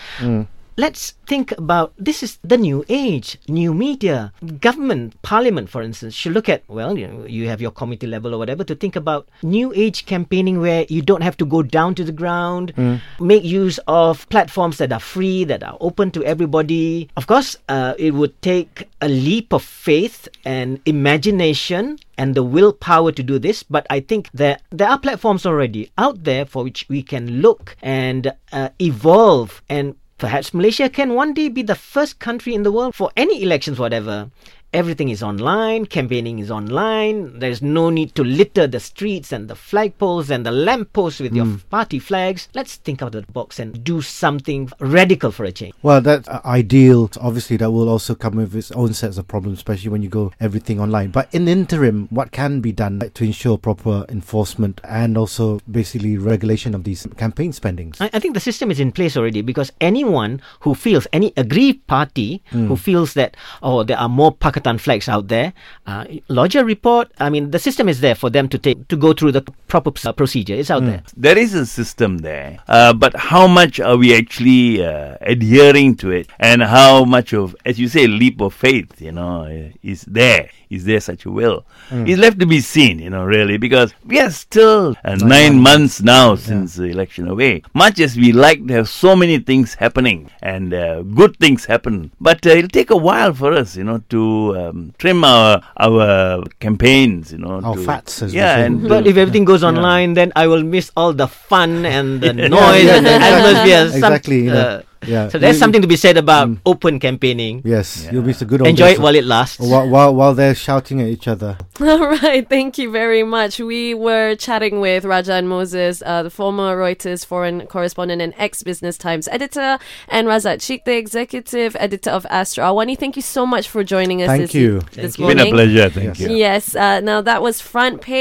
Let's 0.76 1.12
think 1.26 1.52
about 1.52 1.92
this 1.98 2.22
is 2.22 2.38
the 2.42 2.56
new 2.56 2.82
age, 2.88 3.36
new 3.46 3.74
media, 3.74 4.32
government, 4.60 5.20
parliament, 5.20 5.68
for 5.68 5.82
instance, 5.82 6.14
should 6.14 6.32
look 6.32 6.48
at 6.48 6.62
well, 6.66 6.96
you 6.96 7.06
know, 7.06 7.26
you 7.26 7.46
have 7.48 7.60
your 7.60 7.70
committee 7.70 8.06
level 8.06 8.34
or 8.34 8.38
whatever 8.38 8.64
to 8.64 8.74
think 8.74 8.96
about 8.96 9.28
new 9.42 9.72
age 9.74 10.06
campaigning 10.06 10.60
where 10.60 10.86
you 10.88 11.02
don't 11.02 11.20
have 11.20 11.36
to 11.36 11.44
go 11.44 11.62
down 11.62 11.94
to 11.96 12.04
the 12.04 12.12
ground, 12.12 12.72
make 13.20 13.44
use 13.44 13.78
of 13.86 14.26
platforms 14.30 14.78
that 14.78 14.92
are 14.92 15.00
free, 15.00 15.44
that 15.44 15.62
are 15.62 15.76
open 15.80 16.10
to 16.12 16.24
everybody. 16.24 17.10
Of 17.18 17.26
course, 17.26 17.54
uh, 17.68 17.92
it 17.98 18.14
would 18.14 18.40
take 18.40 18.88
a 19.02 19.08
leap 19.08 19.52
of 19.52 19.62
faith 19.62 20.26
and 20.44 20.80
imagination 20.86 21.98
and 22.16 22.34
the 22.34 22.42
willpower 22.42 23.12
to 23.12 23.22
do 23.22 23.38
this. 23.38 23.62
But 23.62 23.86
I 23.90 24.00
think 24.00 24.30
that 24.32 24.62
there 24.70 24.88
are 24.88 24.98
platforms 24.98 25.44
already 25.44 25.90
out 25.98 26.24
there 26.24 26.46
for 26.46 26.64
which 26.64 26.86
we 26.88 27.02
can 27.02 27.42
look 27.42 27.76
and 27.82 28.32
uh, 28.52 28.70
evolve 28.80 29.62
and 29.68 29.96
Perhaps 30.22 30.54
Malaysia 30.54 30.88
can 30.88 31.14
one 31.14 31.34
day 31.34 31.48
be 31.48 31.64
the 31.64 31.74
first 31.74 32.20
country 32.20 32.54
in 32.54 32.62
the 32.62 32.70
world 32.70 32.94
for 32.94 33.10
any 33.16 33.42
elections, 33.42 33.76
whatever. 33.76 34.30
Everything 34.72 35.10
is 35.10 35.22
online, 35.22 35.84
campaigning 35.84 36.38
is 36.38 36.50
online. 36.50 37.38
There's 37.38 37.60
no 37.60 37.90
need 37.90 38.14
to 38.14 38.24
litter 38.24 38.66
the 38.66 38.80
streets 38.80 39.30
and 39.30 39.46
the 39.46 39.54
flagpoles 39.54 40.30
and 40.30 40.46
the 40.46 40.50
lampposts 40.50 41.20
with 41.20 41.34
your 41.34 41.58
party 41.68 41.98
flags. 41.98 42.48
Let's 42.54 42.76
think 42.76 43.02
out 43.02 43.14
of 43.14 43.26
the 43.26 43.32
box 43.32 43.58
and 43.58 43.84
do 43.84 44.00
something 44.00 44.70
radical 44.78 45.30
for 45.30 45.44
a 45.44 45.52
change. 45.52 45.74
Well, 45.82 46.00
that's 46.00 46.26
uh, 46.26 46.40
ideal. 46.46 47.10
Obviously, 47.20 47.58
that 47.58 47.70
will 47.70 47.90
also 47.90 48.14
come 48.14 48.36
with 48.36 48.56
its 48.56 48.72
own 48.72 48.94
sets 48.94 49.18
of 49.18 49.28
problems, 49.28 49.58
especially 49.58 49.90
when 49.90 50.00
you 50.00 50.08
go 50.08 50.32
everything 50.40 50.80
online. 50.80 51.10
But 51.10 51.28
in 51.34 51.44
the 51.44 51.52
interim, 51.52 52.08
what 52.08 52.32
can 52.32 52.62
be 52.62 52.72
done 52.72 53.00
to 53.12 53.24
ensure 53.24 53.58
proper 53.58 54.06
enforcement 54.08 54.80
and 54.84 55.18
also 55.18 55.60
basically 55.70 56.16
regulation 56.16 56.74
of 56.74 56.84
these 56.84 57.06
campaign 57.18 57.52
spendings? 57.52 58.00
I, 58.00 58.08
I 58.14 58.18
think 58.20 58.32
the 58.32 58.40
system 58.40 58.70
is 58.70 58.80
in 58.80 58.90
place 58.90 59.18
already 59.18 59.42
because 59.42 59.70
anyone 59.82 60.40
who 60.60 60.74
feels, 60.74 61.06
any 61.12 61.34
aggrieved 61.36 61.86
party 61.88 62.42
who 62.52 62.74
feels 62.74 63.12
that, 63.14 63.36
oh, 63.62 63.82
there 63.82 63.98
are 63.98 64.08
more 64.08 64.32
Pakatan 64.62 64.80
flags 64.80 65.08
out 65.08 65.28
there, 65.28 65.52
uh, 65.86 66.04
lodge 66.28 66.54
a 66.56 66.64
report. 66.64 67.10
I 67.18 67.30
mean, 67.30 67.50
the 67.50 67.58
system 67.58 67.88
is 67.88 68.00
there 68.00 68.14
for 68.14 68.30
them 68.30 68.48
to 68.48 68.58
take, 68.58 68.88
to 68.88 68.96
go 68.96 69.12
through 69.12 69.32
the 69.32 69.42
proper 69.66 69.92
uh, 70.06 70.12
procedure. 70.12 70.54
It's 70.54 70.70
out 70.70 70.84
there. 70.84 71.02
There 71.16 71.36
is 71.38 71.54
a 71.54 71.66
system 71.66 72.18
there, 72.18 72.60
uh, 72.68 72.92
but 72.92 73.16
how 73.16 73.46
much 73.46 73.80
are 73.80 73.96
we 73.96 74.16
actually 74.16 74.84
uh, 74.84 75.16
adhering 75.20 75.96
to 75.96 76.10
it, 76.10 76.28
and 76.38 76.62
how 76.62 77.04
much 77.04 77.32
of, 77.32 77.56
as 77.64 77.78
you 77.78 77.88
say, 77.88 78.06
leap 78.06 78.40
of 78.40 78.54
faith, 78.54 79.00
you 79.00 79.12
know, 79.12 79.44
uh, 79.44 79.72
is 79.82 80.02
there? 80.02 80.50
Is 80.70 80.84
there 80.84 81.00
such 81.00 81.26
a 81.26 81.30
will? 81.30 81.66
It's 81.90 82.18
left 82.18 82.40
to 82.40 82.46
be 82.46 82.60
seen, 82.60 82.98
you 82.98 83.10
know, 83.10 83.24
really, 83.24 83.58
because 83.58 83.92
we 84.06 84.18
are 84.18 84.30
still 84.30 84.96
uh, 85.04 85.16
nine 85.16 85.60
months 85.60 86.00
now 86.00 86.34
since 86.34 86.76
the 86.76 86.84
election 86.84 87.28
away. 87.28 87.62
Much 87.74 88.00
as 88.00 88.16
we 88.16 88.32
like 88.32 88.66
to 88.68 88.72
have 88.72 88.88
so 88.88 89.14
many 89.14 89.38
things 89.38 89.74
happening 89.74 90.30
and 90.40 90.72
uh, 90.72 91.02
good 91.02 91.36
things 91.36 91.66
happen, 91.66 92.10
but 92.20 92.46
uh, 92.46 92.50
it'll 92.50 92.68
take 92.68 92.88
a 92.88 92.96
while 92.96 93.34
for 93.34 93.52
us, 93.52 93.76
you 93.76 93.84
know, 93.84 93.98
to 94.08 94.51
um, 94.56 94.92
trim 94.98 95.24
our 95.24 95.62
our 95.78 96.42
campaigns, 96.60 97.32
you 97.32 97.38
know, 97.38 97.60
Our 97.62 97.76
to- 97.76 97.84
fats, 97.84 98.22
as 98.22 98.34
yeah, 98.34 98.58
and 98.64 98.88
But 98.88 99.02
to- 99.02 99.10
if 99.10 99.16
everything 99.16 99.44
goes 99.44 99.62
online, 99.64 100.14
then 100.14 100.32
I 100.36 100.46
will 100.46 100.62
miss 100.62 100.90
all 100.96 101.12
the 101.12 101.26
fun 101.28 101.84
and 101.86 102.20
the 102.20 102.32
noise 102.48 102.84
yeah, 102.84 102.96
and 102.96 103.06
the 103.06 103.10
yeah, 103.10 103.18
yeah. 103.28 103.36
atmosphere. 103.36 103.88
Some- 103.88 104.12
Exactly, 104.12 104.44
you 104.44 104.50
know, 104.52 104.60
uh, 104.60 104.82
yeah. 105.06 105.28
So 105.28 105.38
there's 105.38 105.56
You- 105.56 105.60
something 105.60 105.82
to 105.82 105.88
be 105.88 105.96
said 105.96 106.16
about 106.16 106.50
open 106.66 106.98
campaigning. 107.00 107.62
Yes, 107.64 108.06
you'll 108.12 108.22
be 108.22 108.32
so 108.32 108.46
good. 108.46 108.66
Enjoy 108.66 108.88
it 108.90 108.98
while 108.98 109.14
it 109.14 109.24
lasts. 109.24 109.58
while, 109.58 109.88
while 109.88 110.14
while 110.14 110.34
they're 110.34 110.54
shouting 110.54 111.00
at 111.00 111.08
each 111.08 111.26
other. 111.28 111.56
All 111.80 112.08
right, 112.08 112.48
thank 112.48 112.78
you 112.78 112.90
very 112.90 113.22
much. 113.22 113.58
We 113.58 113.94
were 113.94 114.34
chatting 114.36 114.80
with 114.80 115.04
Rajan 115.04 115.46
Moses, 115.46 116.02
uh, 116.04 116.22
the 116.22 116.30
former 116.30 116.76
Reuters 116.76 117.24
foreign 117.26 117.66
correspondent 117.66 118.22
and 118.22 118.34
ex 118.38 118.62
Business 118.62 118.96
Times 118.98 119.28
editor, 119.28 119.78
and 120.08 120.26
Razak 120.28 120.60
Chik, 120.60 120.84
the 120.84 120.96
executive 120.96 121.76
editor 121.78 122.10
of 122.10 122.26
Astro. 122.30 122.64
Awani, 122.64 122.96
thank 122.98 123.16
you 123.16 123.22
so 123.22 123.46
much 123.46 123.68
for 123.68 123.82
joining 123.84 124.22
us 124.22 124.28
Thank 124.28 124.42
this, 124.42 124.54
you. 124.54 124.80
this 124.92 125.04
it's 125.04 125.16
been 125.16 125.38
a 125.40 125.50
pleasure. 125.50 125.88
Thank 125.90 126.18
Yes. 126.18 126.20
you. 126.20 126.36
Yes, 126.36 126.76
uh, 126.76 127.00
now 127.00 127.20
that 127.22 127.42
was 127.42 127.60
front 127.60 128.00
page. 128.00 128.12